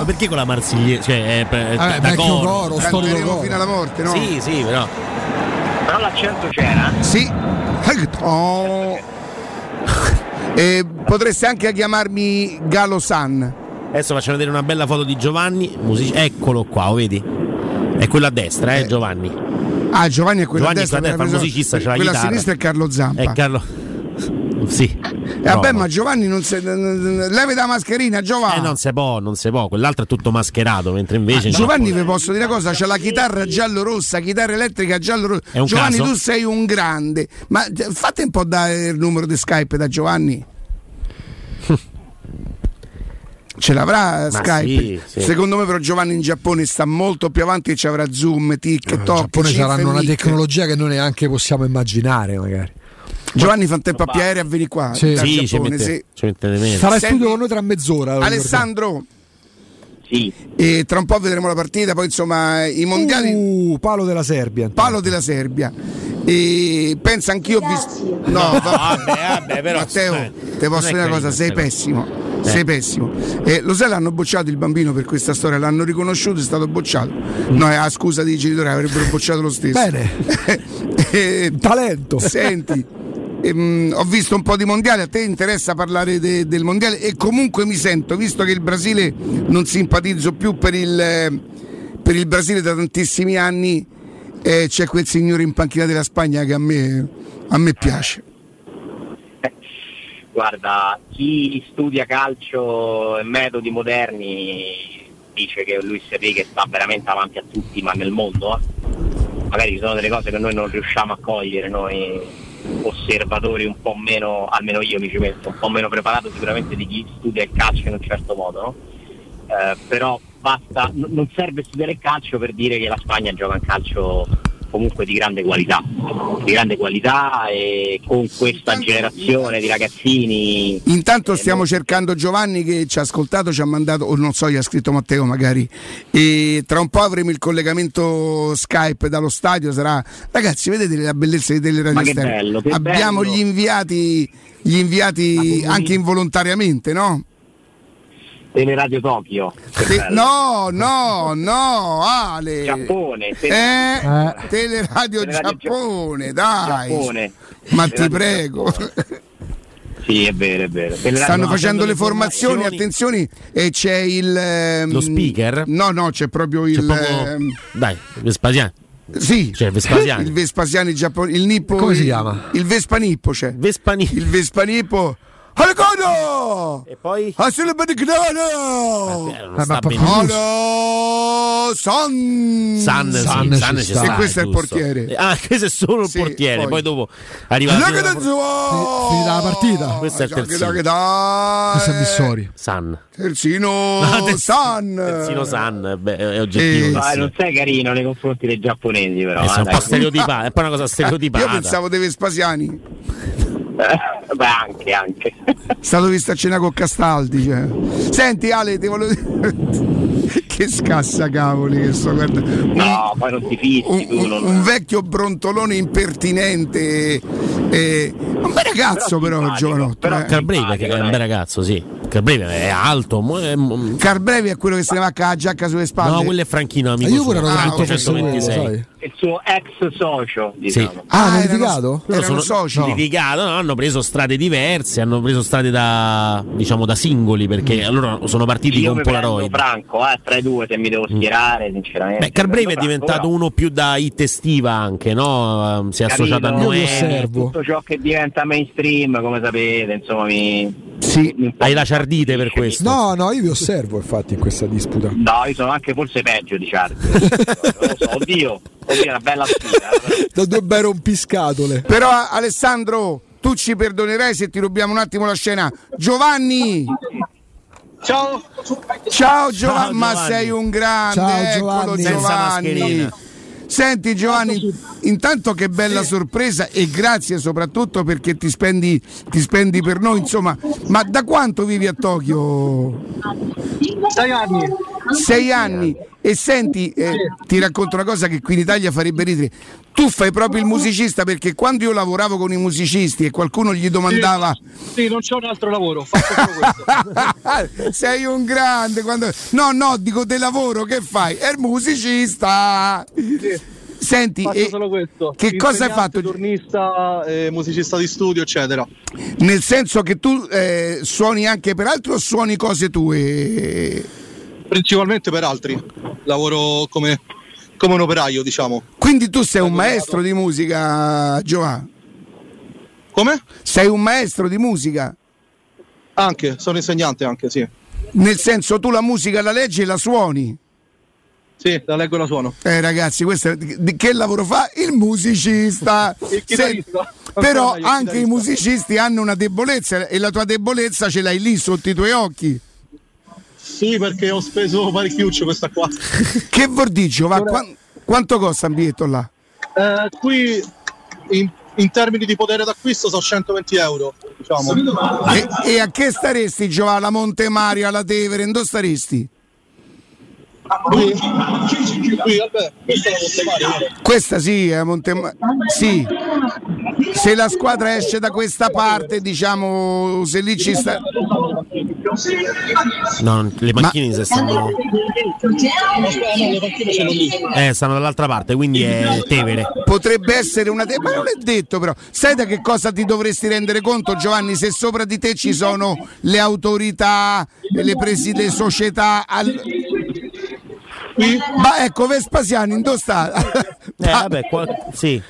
perché 0.04 0.28
con 0.28 0.36
la 0.36 0.44
marsigliese? 0.44 1.02
Cioè, 1.02 1.40
è, 1.40 1.48
è, 1.48 1.76
ah, 1.78 1.98
da 1.98 2.14
coro, 2.14 2.50
coro 2.50 2.80
storico 2.80 3.26
coro. 3.26 3.40
fino 3.40 3.54
alla 3.54 3.66
morte, 3.66 4.02
no? 4.02 4.12
Sì, 4.12 4.38
sì, 4.38 4.62
però. 4.62 4.86
Però 5.86 5.98
l'accento 5.98 6.48
c'era? 6.48 6.92
Sì. 7.00 7.32
E 10.60 10.84
potreste 11.06 11.46
anche 11.46 11.72
chiamarmi 11.72 12.60
Galo 12.68 12.98
San. 12.98 13.50
Adesso 13.88 14.12
faccio 14.12 14.32
vedere 14.32 14.50
una 14.50 14.62
bella 14.62 14.86
foto 14.86 15.04
di 15.04 15.16
Giovanni. 15.16 15.74
Music- 15.80 16.14
Eccolo 16.14 16.64
qua, 16.64 16.92
vedi? 16.92 17.22
È 17.96 18.06
quello 18.06 18.26
a 18.26 18.30
destra, 18.30 18.76
eh, 18.76 18.80
eh. 18.80 18.86
Giovanni. 18.86 19.32
Ah, 19.90 20.06
Giovanni 20.08 20.42
è 20.42 20.46
quello 20.46 20.66
Giovanni 20.66 20.76
a 20.76 20.80
destra. 20.82 21.00
Giovanni 21.00 21.18
è 21.18 21.24
il 21.24 21.32
musicista, 21.32 21.78
c'è 21.78 21.84
la 21.84 21.94
Quella 21.94 22.10
a 22.10 22.14
sinistra 22.14 22.52
è 22.52 22.56
Carlo 22.58 22.90
Zampa. 22.90 23.22
È 23.22 23.32
Carlo. 23.32 23.62
Sì. 24.66 24.98
Eh, 25.02 25.40
vabbè, 25.42 25.72
ma 25.72 25.86
Giovanni 25.86 26.26
non 26.26 26.42
si. 26.42 26.60
Levi 26.60 27.54
da 27.54 27.66
mascherina, 27.66 28.20
Giovanni. 28.20 28.58
Eh, 28.58 28.60
non 28.60 28.76
si 28.76 28.92
può, 28.92 29.18
non 29.18 29.36
si 29.36 29.48
può. 29.50 29.68
Quell'altro 29.68 30.04
è 30.04 30.06
tutto 30.06 30.30
mascherato, 30.30 30.92
mentre 30.92 31.16
invece. 31.16 31.48
Ah, 31.48 31.52
Giovanni, 31.52 31.92
vi 31.92 32.04
posso 32.04 32.32
dire 32.32 32.44
una 32.44 32.54
cosa: 32.54 32.72
c'è 32.72 32.86
la 32.86 32.98
chitarra 32.98 33.46
giallo-rossa, 33.46 34.20
chitarra 34.20 34.52
elettrica 34.52 34.98
giallo-rossa. 34.98 35.64
Giovanni, 35.64 35.96
caso? 35.96 36.10
tu 36.10 36.16
sei 36.16 36.44
un 36.44 36.64
grande. 36.64 37.28
Ma 37.48 37.64
fate 37.92 38.22
un 38.22 38.30
po' 38.30 38.44
dare 38.44 38.88
il 38.88 38.98
numero 38.98 39.26
di 39.26 39.36
Skype 39.36 39.76
da 39.76 39.88
Giovanni. 39.88 40.44
Ce 43.58 43.74
l'avrà 43.74 44.28
Ma 44.30 44.30
Skype? 44.30 45.00
Sì, 45.06 45.20
sì. 45.20 45.20
Secondo 45.20 45.58
me 45.58 45.66
però 45.66 45.76
Giovanni 45.78 46.14
in 46.14 46.22
Giappone 46.22 46.64
sta 46.64 46.86
molto 46.86 47.28
più 47.28 47.42
avanti 47.42 47.72
e 47.72 47.76
ci 47.76 47.86
avrà 47.86 48.10
Zoom, 48.10 48.58
TikTok. 48.58 48.98
In 48.98 49.04
Giappone 49.04 49.50
saranno 49.50 49.90
una 49.90 50.02
tecnologia 50.02 50.64
che 50.64 50.76
noi 50.76 50.90
neanche 50.90 51.28
possiamo 51.28 51.64
immaginare 51.66 52.38
magari. 52.38 52.72
Giovanni 53.32 53.66
fa 53.66 53.74
un 53.74 53.82
tempo 53.82 54.02
a 54.04 54.44
venire 54.44 54.68
qua. 54.68 54.92
Sì, 54.94 55.16
sì, 55.16 55.44
Giappone, 55.44 55.78
ci 55.78 56.26
mette, 56.26 56.58
sì. 56.58 56.76
Sarà 56.76 56.94
in 56.94 57.00
studio 57.00 57.28
con 57.28 57.38
noi 57.38 57.48
tra 57.48 57.60
mezz'ora. 57.60 58.18
Alessandro. 58.18 59.04
Sì. 60.10 60.32
E 60.56 60.84
tra 60.86 60.98
un 60.98 61.06
po' 61.06 61.18
vedremo 61.20 61.46
la 61.46 61.54
partita, 61.54 61.94
poi 61.94 62.06
insomma 62.06 62.66
i 62.66 62.84
mondiali. 62.84 63.32
Uh, 63.32 63.78
palo 63.78 64.04
della 64.04 64.24
Serbia. 64.24 64.68
Palo 64.68 65.00
della 65.00 65.20
Serbia. 65.20 65.72
E 66.24 66.98
pensa 67.00 67.32
anch'io 67.32 67.60
ho 67.60 67.68
visto. 67.68 68.20
No, 68.26 68.58
vabbè, 68.62 69.04
vabbè, 69.04 69.62
però. 69.62 69.78
Matteo, 69.78 70.14
eh, 70.14 70.32
ti 70.58 70.66
posso 70.66 70.88
dire 70.88 71.02
una 71.02 71.08
cosa, 71.08 71.30
sei 71.30 71.52
pessimo. 71.52 72.06
Eh. 72.42 72.48
Sei 72.48 72.64
pessimo. 72.64 73.12
Eh, 73.44 73.60
lo 73.60 73.74
sai, 73.74 73.88
l'hanno 73.88 74.10
bocciato 74.10 74.50
il 74.50 74.56
bambino 74.56 74.92
per 74.92 75.04
questa 75.04 75.34
storia, 75.34 75.58
l'hanno 75.58 75.84
riconosciuto, 75.84 76.40
è 76.40 76.42
stato 76.42 76.66
bocciato. 76.66 77.12
No, 77.50 77.66
a 77.66 77.88
scusa 77.88 78.24
dei 78.24 78.36
genitori, 78.36 78.68
avrebbero 78.68 79.04
bocciato 79.10 79.40
lo 79.40 79.50
stesso. 79.50 79.78
Bene. 79.78 80.10
eh, 81.12 81.52
Talento. 81.58 82.18
Senti. 82.18 82.98
Ehm, 83.42 83.92
ho 83.94 84.04
visto 84.04 84.34
un 84.34 84.42
po' 84.42 84.56
di 84.56 84.64
mondiale, 84.64 85.02
a 85.02 85.06
te 85.06 85.22
interessa 85.22 85.74
parlare 85.74 86.18
de, 86.18 86.46
del 86.46 86.62
mondiale 86.62 87.00
e 87.00 87.14
comunque 87.16 87.64
mi 87.64 87.74
sento, 87.74 88.16
visto 88.16 88.44
che 88.44 88.52
il 88.52 88.60
Brasile 88.60 89.12
non 89.16 89.64
simpatizzo 89.64 90.32
più 90.32 90.58
per 90.58 90.74
il, 90.74 91.40
per 92.02 92.16
il 92.16 92.26
Brasile 92.26 92.60
da 92.60 92.74
tantissimi 92.74 93.36
anni, 93.36 93.86
eh, 94.42 94.66
c'è 94.68 94.86
quel 94.86 95.06
signore 95.06 95.42
in 95.42 95.52
panchina 95.52 95.86
della 95.86 96.02
Spagna 96.02 96.44
che 96.44 96.52
a 96.52 96.58
me, 96.58 97.08
a 97.48 97.58
me 97.58 97.72
piace. 97.72 98.24
Guarda, 100.32 100.98
chi 101.10 101.62
studia 101.70 102.04
calcio 102.04 103.18
e 103.18 103.24
metodi 103.24 103.70
moderni 103.70 105.08
dice 105.34 105.64
che 105.64 105.78
Luis 105.82 106.02
Enrique 106.08 106.44
sta 106.44 106.64
veramente 106.68 107.10
avanti 107.10 107.38
a 107.38 107.44
tutti, 107.50 107.82
ma 107.82 107.92
nel 107.92 108.10
mondo. 108.10 108.56
Eh. 108.56 109.48
Magari 109.48 109.72
ci 109.72 109.78
sono 109.78 109.94
delle 109.94 110.08
cose 110.08 110.30
che 110.30 110.38
noi 110.38 110.54
non 110.54 110.70
riusciamo 110.70 111.14
a 111.14 111.18
cogliere, 111.20 111.68
noi 111.68 112.20
osservatori 112.82 113.64
un 113.64 113.80
po' 113.80 113.94
meno, 113.94 114.46
almeno 114.46 114.80
io 114.80 114.98
mi 114.98 115.08
ci 115.08 115.18
metto, 115.18 115.48
un 115.48 115.58
po' 115.58 115.68
meno 115.68 115.88
preparato 115.88 116.30
sicuramente 116.30 116.76
di 116.76 116.86
chi 116.86 117.06
studia 117.18 117.42
il 117.42 117.50
calcio 117.52 117.88
in 117.88 117.94
un 117.94 118.02
certo 118.02 118.34
modo, 118.34 118.60
no? 118.60 118.74
eh, 119.46 119.76
però 119.86 120.18
basta, 120.40 120.90
n- 120.92 121.06
non 121.08 121.28
serve 121.34 121.64
studiare 121.64 121.92
il 121.92 121.98
calcio 121.98 122.38
per 122.38 122.52
dire 122.52 122.78
che 122.78 122.88
la 122.88 122.98
Spagna 122.98 123.32
gioca 123.32 123.54
un 123.54 123.60
calcio 123.60 124.26
comunque 124.70 125.04
di 125.04 125.14
grande 125.14 125.42
qualità, 125.42 125.82
di 126.44 126.52
grande 126.52 126.76
qualità 126.76 127.48
e 127.48 128.00
con 128.06 128.28
questa 128.36 128.78
generazione 128.78 129.60
di 129.60 129.66
ragazzini. 129.66 130.80
Intanto 130.86 131.36
stiamo 131.36 131.66
cercando 131.66 132.14
Giovanni 132.14 132.64
che 132.64 132.86
ci 132.86 132.98
ha 132.98 133.02
ascoltato, 133.02 133.52
ci 133.52 133.60
ha 133.60 133.66
mandato, 133.66 134.04
o 134.04 134.16
non 134.16 134.32
so, 134.32 134.50
gli 134.50 134.56
ha 134.56 134.62
scritto 134.62 134.92
Matteo 134.92 135.24
magari, 135.24 135.68
e 136.10 136.62
tra 136.66 136.80
un 136.80 136.88
po' 136.88 137.00
avremo 137.00 137.30
il 137.30 137.38
collegamento 137.38 138.54
Skype 138.54 139.08
dallo 139.08 139.28
stadio, 139.28 139.72
sarà... 139.72 140.02
Ragazzi, 140.30 140.70
vedete 140.70 140.96
la 140.96 141.14
bellezza 141.14 141.58
delle 141.58 141.82
radio 141.82 142.14
bello, 142.14 142.62
Abbiamo 142.70 143.20
bello. 143.20 143.34
gli 143.34 143.38
inviati, 143.40 144.30
gli 144.62 144.76
inviati 144.76 145.64
anche 145.66 145.94
involontariamente, 145.94 146.92
no? 146.92 147.24
Teleradio 148.52 149.00
Tokyo. 149.00 149.52
Te- 149.86 150.06
no, 150.10 150.68
no, 150.70 151.32
no, 151.34 152.02
Ale. 152.04 152.64
Giappone. 152.64 153.34
Tele- 153.38 153.54
eh, 153.54 154.06
eh. 154.06 154.34
Teleradio, 154.48 155.20
Teleradio 155.20 155.56
Giappone, 155.58 156.32
dai. 156.32 156.88
Giappone. 156.90 157.32
Ma 157.70 157.88
ti 157.88 158.08
prego. 158.08 158.64
Giappone. 158.76 159.28
Sì, 160.06 160.24
è 160.24 160.32
vero, 160.32 160.64
è 160.64 160.68
vero. 160.68 160.96
Stanno 160.96 161.14
facendo 161.16 161.46
facendo 161.46 161.84
le 161.84 161.94
formazioni, 161.94 162.62
formazioni. 162.62 162.74
attenzioni, 162.76 163.28
e 163.52 163.70
c'è 163.70 163.96
il... 163.98 164.34
ehm, 164.36 164.90
Lo 164.92 165.00
speaker? 165.00 165.64
No, 165.66 165.90
no, 165.90 166.10
c'è 166.10 166.26
proprio 166.28 166.66
il... 166.66 166.78
C'è 166.78 166.84
proprio- 166.84 167.26
ehm, 167.26 167.54
Dai, 167.72 167.96
Vespasiano. 168.14 168.72
sì, 169.16 169.50
C'è 169.52 169.70
Vespasiani. 169.70 170.24
il 170.24 170.32
Vespasiani 170.32 170.94
giapponese, 170.96 171.38
il 171.38 171.46
Nippo... 171.46 171.76
Come 171.76 171.94
si 171.94 172.00
il- 172.00 172.06
chiama? 172.06 172.48
Il 172.54 172.64
Vespanippo 172.64 173.30
c'è. 173.30 173.54
Vespani. 173.54 174.08
Il 174.14 174.26
Vespanippo... 174.26 175.16
E 176.86 176.96
poi? 177.00 177.32
Hasile 177.36 177.70
Eh, 177.70 177.74
Benignano! 177.74 179.24
non 179.46 179.52
ma 179.54 179.62
sta 179.64 179.78
proprio- 179.78 180.00
benissimo. 180.00 180.32
Halo! 180.38 181.74
San! 181.74 182.76
San, 182.80 183.12
San 183.12 183.52
sì, 183.52 183.58
San 183.58 183.76
ci 183.76 183.82
sta. 183.84 184.02
sta, 184.02 184.12
E 184.12 184.16
questo 184.16 184.40
è 184.40 184.42
il 184.42 184.50
portiere. 184.50 185.06
Eh, 185.06 185.14
Ah, 185.16 185.36
questo 185.46 185.66
è 185.66 185.68
solo 185.68 186.02
il 186.02 186.08
Sì, 186.08 186.18
portiere. 186.18 186.56
poi- 186.62 186.68
Poi, 186.68 186.82
dopo 186.82 187.08
arriva 187.48 187.72
la 187.78 187.78
Finita 189.10 189.34
la 189.34 189.40
partita. 189.42 189.86
Questo 189.98 190.22
è 190.22 190.26
il 190.26 190.32
terzino. 190.32 190.70
Questo 191.72 191.90
è 191.90 191.98
Missori. 191.98 192.50
San. 192.54 192.98
Terzino 193.14 194.00
Ah, 194.02 194.36
San. 194.36 194.94
Terzino 194.96 195.44
San, 195.44 195.98
beh, 196.00 196.16
è 196.16 196.40
oggettivo. 196.40 197.00
Eh, 197.12 197.16
non 197.16 197.32
sei 197.36 197.54
carino 197.54 197.92
nei 197.92 198.02
confronti 198.04 198.46
dei 198.46 198.58
giapponesi, 198.58 199.24
però. 199.24 199.42
Eh, 199.42 199.46
eh, 199.46 199.60
un 199.60 199.66
po' 199.70 199.80
stereotipata, 199.80 200.40
è 200.42 200.44
un 200.46 200.52
po' 200.52 200.60
una 200.60 200.70
cosa 200.70 200.86
stereotipata. 200.86 201.44
Io 201.44 201.50
pensavo 201.50 201.88
dei 201.88 201.98
Vespasiani. 202.00 202.80
Eh, 203.80 203.98
Beh, 204.36 204.44
anche, 204.46 204.92
anche. 204.92 205.34
Stato 205.80 206.06
visto 206.06 206.32
a 206.32 206.34
cena 206.34 206.58
con 206.58 206.72
Castaldi. 206.72 207.44
Cioè. 207.44 207.68
Senti 208.10 208.50
Ale, 208.50 208.78
ti 208.78 208.86
volevo 208.86 209.12
dire. 209.12 210.38
che 210.46 210.68
scassa 210.68 211.28
cavoli 211.30 211.80
che 211.80 211.92
sto 211.92 212.12
guardando. 212.14 212.74
No, 212.74 213.14
poi 213.16 213.30
non 213.32 213.48
ti 213.48 213.56
fissi 213.56 213.84
Un, 213.86 214.06
tu. 214.06 214.26
non- 214.26 214.44
un 214.44 214.62
vecchio 214.62 215.00
brontolone 215.02 215.74
impertinente. 215.74 217.20
eh, 217.70 218.14
un 218.16 218.52
bel 218.52 218.64
ragazzo, 218.64 219.18
però, 219.18 219.38
simpatico, 219.38 219.66
giovanotto. 219.66 219.96
però 219.98 220.18
eh. 220.20 220.24
Carbreve, 220.24 220.76
che 220.76 220.86
è 220.88 221.00
un 221.00 221.10
bel 221.10 221.18
ragazzo, 221.18 221.62
sì. 221.62 221.82
Carbreve 222.10 222.46
è 222.60 222.68
alto. 222.68 223.20
mo- 223.20 223.38
è- 223.38 223.54
mo- 223.56 223.94
Carbrevi 223.96 224.48
è 224.50 224.56
quello 224.56 224.76
che 224.76 224.82
se 224.82 224.94
ne 224.94 225.00
va 225.00 225.12
con 225.14 225.24
la 225.26 225.36
giacca 225.36 225.68
sulle 225.68 225.86
spalle. 225.86 226.10
No, 226.16 226.22
quello 226.24 226.40
è 226.40 226.44
Franchino, 226.44 226.92
amico. 226.92 227.08
Ma 227.08 227.16
io 227.16 227.22
pure 227.24 227.38
ero 227.38 227.46
Ah, 227.46 227.52
convinto 227.54 227.76
ok, 227.76 227.86
fosse 227.86 228.10
quello, 228.10 228.26
126. 228.30 228.64
sai. 228.64 228.84
Il 229.02 229.12
suo 229.16 229.40
ex 229.42 229.94
socio, 229.96 230.52
diciamo. 230.58 231.04
Ah, 231.06 231.22
hanno 231.24 231.38
erano- 231.38 231.52
litigato? 231.52 231.80
Loro 231.80 232.02
Erano 232.22 232.40
sono 232.40 232.66
soci. 232.68 232.82
litigato, 232.84 233.44
no, 233.44 233.50
hanno 233.56 233.74
preso 233.74 234.02
strade 234.02 234.36
diverse, 234.36 235.00
hanno 235.00 235.22
preso 235.22 235.42
strade 235.42 235.70
da 235.70 236.44
diciamo 236.54 236.84
da 236.84 236.94
singoli 236.94 237.48
perché 237.48 237.88
loro 237.90 238.26
sono 238.26 238.44
partiti 238.44 238.80
Io 238.80 238.92
con 238.92 239.02
Polaroid. 239.02 239.50
Franco, 239.50 240.06
eh, 240.06 240.20
tra 240.22 240.36
i 240.36 240.42
due 240.42 240.66
se 240.68 240.76
mi 240.76 240.90
devo 240.90 241.06
schierare, 241.08 241.70
sinceramente. 241.72 242.26
Beh, 242.26 242.32
Carbreve 242.32 242.62
è 242.62 242.72
Franco, 242.74 242.80
diventato 242.82 243.20
però, 243.20 243.32
uno 243.32 243.50
più 243.50 243.70
da 243.70 243.96
hit 243.96 244.20
estiva 244.20 244.72
anche, 244.72 245.14
no? 245.14 245.88
Si 245.92 246.02
è 246.02 246.06
capito, 246.08 246.34
associato 246.34 246.46
a 246.54 246.66
osservo. 246.66 247.44
Tutto 247.44 247.62
ciò 247.64 247.80
che 247.80 247.98
diventa 247.98 248.44
mainstream, 248.44 249.22
come 249.22 249.40
sapete, 249.42 249.92
insomma, 249.94 250.24
mi. 250.24 250.88
Sì. 251.00 251.52
Hai 251.58 251.72
la 251.72 251.84
ciardite 251.84 252.36
per 252.36 252.50
questo. 252.52 252.82
No, 252.82 253.14
no, 253.14 253.32
io 253.32 253.42
vi 253.42 253.48
osservo 253.48 253.96
infatti 253.96 254.34
in 254.34 254.40
questa 254.40 254.66
disputa. 254.66 255.10
No, 255.12 255.44
io 255.46 255.54
sono 255.54 255.70
anche 255.72 255.92
forse 255.94 256.22
peggio 256.22 256.56
di 256.56 256.68
lo 256.70 257.96
so, 257.98 258.14
oddio, 258.14 258.60
oddio, 258.86 259.04
è 259.04 259.08
una 259.08 259.18
bella 259.18 259.44
sfida. 259.44 259.90
eh. 259.90 260.28
Da 260.32 260.44
due 260.44 260.60
bei 260.62 260.82
rompiscatole. 260.82 261.80
Però 261.82 262.08
Alessandro, 262.30 263.22
tu 263.40 263.54
ci 263.54 263.74
perdonerai 263.74 264.34
se 264.34 264.48
ti 264.50 264.58
rubiamo 264.58 264.92
un 264.92 264.98
attimo 264.98 265.24
la 265.26 265.34
scena. 265.34 265.72
Giovanni! 265.96 266.84
Ciao! 268.02 268.42
Ciao 269.08 269.50
Giovanni, 269.50 269.96
ma 269.96 270.14
sei 270.14 270.50
un 270.50 270.70
grande, 270.70 271.14
Ciao, 271.14 271.42
eccolo 271.42 271.96
Giovanni. 271.96 272.02
Senza 272.02 272.60
Giovanni. 272.60 273.08
Senti 273.70 274.16
Giovanni, 274.16 274.60
intanto 275.02 275.54
che 275.54 275.68
bella 275.68 276.02
sorpresa 276.02 276.66
e 276.66 276.90
grazie 276.90 277.38
soprattutto 277.38 278.02
perché 278.02 278.36
ti 278.36 278.50
spendi, 278.50 279.00
ti 279.30 279.40
spendi 279.40 279.80
per 279.80 280.00
noi, 280.00 280.18
insomma, 280.18 280.58
ma 280.88 281.04
da 281.04 281.22
quanto 281.22 281.64
vivi 281.64 281.86
a 281.86 281.92
Tokyo? 281.92 283.00
Sei 284.08 284.30
anni. 284.32 284.68
Sei 285.12 285.52
anni 285.52 285.96
e 286.22 286.34
senti, 286.34 286.90
eh, 286.90 287.12
ti 287.46 287.58
racconto 287.58 287.96
una 287.96 288.04
cosa 288.04 288.28
che 288.28 288.40
qui 288.40 288.54
in 288.54 288.60
Italia 288.60 288.90
farebbe 288.92 289.24
ridere. 289.24 289.50
Tu 289.92 290.08
fai 290.10 290.30
proprio 290.30 290.60
il 290.60 290.66
musicista 290.66 291.24
perché 291.24 291.54
quando 291.54 291.84
io 291.84 291.92
lavoravo 291.92 292.36
con 292.36 292.52
i 292.52 292.56
musicisti 292.56 293.24
e 293.24 293.30
qualcuno 293.30 293.74
gli 293.74 293.88
domandava 293.90 294.56
Sì, 294.94 295.08
non 295.08 295.20
c'è 295.20 295.34
un 295.34 295.44
altro 295.44 295.70
lavoro, 295.70 296.04
faccio 296.04 296.34
solo 296.34 297.32
questo. 297.74 297.92
sei 297.92 298.24
un 298.24 298.44
grande 298.44 299.02
quando... 299.02 299.30
no 299.50 299.72
no 299.72 299.96
dico 299.98 300.24
del 300.24 300.38
lavoro 300.38 300.84
che 300.84 301.00
fai 301.00 301.34
è 301.34 301.50
il 301.50 301.58
musicista 301.58 303.04
senti 303.98 304.48
solo 304.70 304.88
questo. 304.88 305.34
che 305.36 305.56
cosa 305.56 305.86
hai 305.86 305.90
fatto 305.90 306.22
Turnista, 306.22 307.24
eh, 307.24 307.48
musicista 307.50 307.98
di 307.98 308.06
studio, 308.06 308.42
eccetera. 308.42 308.86
nel 309.38 309.60
senso 309.60 310.02
che 310.02 310.18
tu 310.18 310.46
eh, 310.50 311.00
suoni 311.02 311.46
anche 311.46 311.74
per 311.74 311.88
altri 311.88 312.12
o 312.12 312.18
suoni 312.18 312.56
cose 312.56 312.88
tue 312.88 314.18
Principalmente 314.70 315.32
per 315.32 315.42
altri. 315.42 315.82
Lavoro 316.30 316.86
come, 316.88 317.20
come 317.76 317.94
un 317.94 318.00
operaio, 318.00 318.42
diciamo. 318.42 318.82
quindi 318.98 319.28
tu 319.28 319.42
sei 319.42 319.60
un 319.62 319.72
maestro 319.72 320.22
di 320.22 320.32
musica 320.32 321.40
Giovanni 321.42 321.92
Come? 323.10 323.42
sei 323.62 323.86
un 323.88 324.00
maestro 324.00 324.48
di 324.48 324.56
musica 324.56 325.14
Anche, 326.14 326.54
sono 326.58 326.76
insegnante 326.76 327.24
anche, 327.24 327.50
sì. 327.50 327.66
nel 328.12 328.38
senso 328.38 328.78
tu 328.78 328.90
la 328.90 329.00
musica 329.00 329.42
la 329.42 329.52
leggi 329.52 329.82
e 329.82 329.84
la 329.84 329.96
suoni 329.96 330.56
Sì, 331.56 331.82
la 331.84 331.96
leggo 331.96 332.14
e 332.16 332.18
la 332.18 332.26
suono. 332.26 332.54
Eh 332.62 332.80
ragazzi, 332.80 333.24
questo 333.24 333.50
è- 333.50 333.96
che 333.96 334.12
lavoro 334.14 334.44
fa? 334.46 334.70
Il 334.76 334.92
musicista. 334.92 336.16
Il 336.30 336.42
chitarrista. 336.44 337.12
però 337.34 337.76
anche 337.82 338.16
i 338.18 338.24
musicisti 338.24 338.96
hanno 338.96 339.20
una 339.20 339.34
debolezza 339.34 340.06
e 340.08 340.18
la 340.18 340.30
tua 340.30 340.44
debolezza 340.44 341.10
ce 341.10 341.20
l'hai 341.20 341.38
lì 341.38 341.56
sotto 341.58 341.90
i 341.90 341.94
tuoi 341.94 342.12
occhi. 342.12 342.58
Sì, 343.80 343.96
perché 343.96 344.30
ho 344.30 344.40
speso 344.40 344.90
parecchiuccio 344.90 345.44
questa 345.44 345.70
qua. 345.70 345.88
Che 346.50 346.66
vordiggio, 346.66 347.28
va? 347.28 347.40
Quan- 347.40 347.74
quanto 348.04 348.38
costa 348.38 348.66
un 348.66 348.74
biglietto 348.74 349.06
là? 349.06 349.26
Eh, 349.74 350.08
qui 350.18 350.62
in, 351.30 351.50
in 351.76 351.90
termini 351.90 352.26
di 352.26 352.36
potere 352.36 352.64
d'acquisto 352.64 353.08
sono 353.08 353.22
120 353.22 353.76
euro, 353.76 354.12
diciamo. 354.36 354.74
E, 355.32 355.48
e 355.64 355.80
a 355.80 355.90
che 355.90 356.10
staresti, 356.10 356.68
Giovanni? 356.68 356.98
Alla 356.98 357.08
Monte 357.08 357.48
Mario, 357.48 357.88
alla 357.88 358.04
Tevere, 358.04 358.44
dove 358.44 358.66
staresti? 358.66 359.26
Qui, 360.82 361.12
qui 362.18 362.36
vabbè, 362.36 362.72
questa 362.84 363.42
guarda. 363.42 364.00
Questa 364.02 364.38
sì, 364.38 364.68
è 364.68 364.74
a 364.74 364.84
Monte 364.84 365.14
Mario. 365.14 365.38
Sì. 365.66 366.06
Se 367.14 367.34
la 367.34 367.48
squadra 367.48 367.96
esce 367.96 368.18
da 368.18 368.28
questa 368.28 368.68
parte, 368.68 369.20
diciamo, 369.20 370.22
se 370.26 370.40
lì 370.42 370.58
ci 370.58 370.74
sta. 370.74 371.00
No, 373.20 373.50
le 373.58 373.72
macchine 373.72 374.12
se 374.12 374.24
stanno. 374.24 374.68
Le 375.40 377.04
lì. 377.04 377.30
Eh, 377.54 377.72
stanno 377.74 377.92
dall'altra 377.94 378.26
parte, 378.26 378.54
quindi 378.54 378.82
è 378.82 379.20
Tevere. 379.26 379.64
Potrebbe 379.84 380.36
essere 380.36 380.70
una. 380.70 380.84
te- 380.86 380.98
Ma 381.00 381.14
non 381.14 381.26
è 381.28 381.32
detto, 381.38 381.78
però. 381.78 381.94
Sai 382.10 382.34
da 382.34 382.44
che 382.46 382.60
cosa 382.60 382.90
ti 382.92 383.04
dovresti 383.04 383.48
rendere 383.48 383.80
conto, 383.80 384.16
Giovanni? 384.16 384.54
Se 384.56 384.70
sopra 384.70 385.04
di 385.04 385.18
te 385.18 385.34
ci 385.34 385.52
sono 385.52 385.96
le 386.20 386.38
autorità, 386.38 387.46
le, 387.72 387.96
presi- 387.96 388.34
le 388.34 388.50
società. 388.50 389.24
al- 389.26 389.60
Ma 391.56 391.84
ecco, 391.84 392.06
Vespasiani, 392.06 392.80
dove 392.80 392.96
sta? 392.98 393.32
Eh, 393.98 394.10
vabbè, 394.10 394.48
qua... 394.48 394.64
sì. 394.92 395.20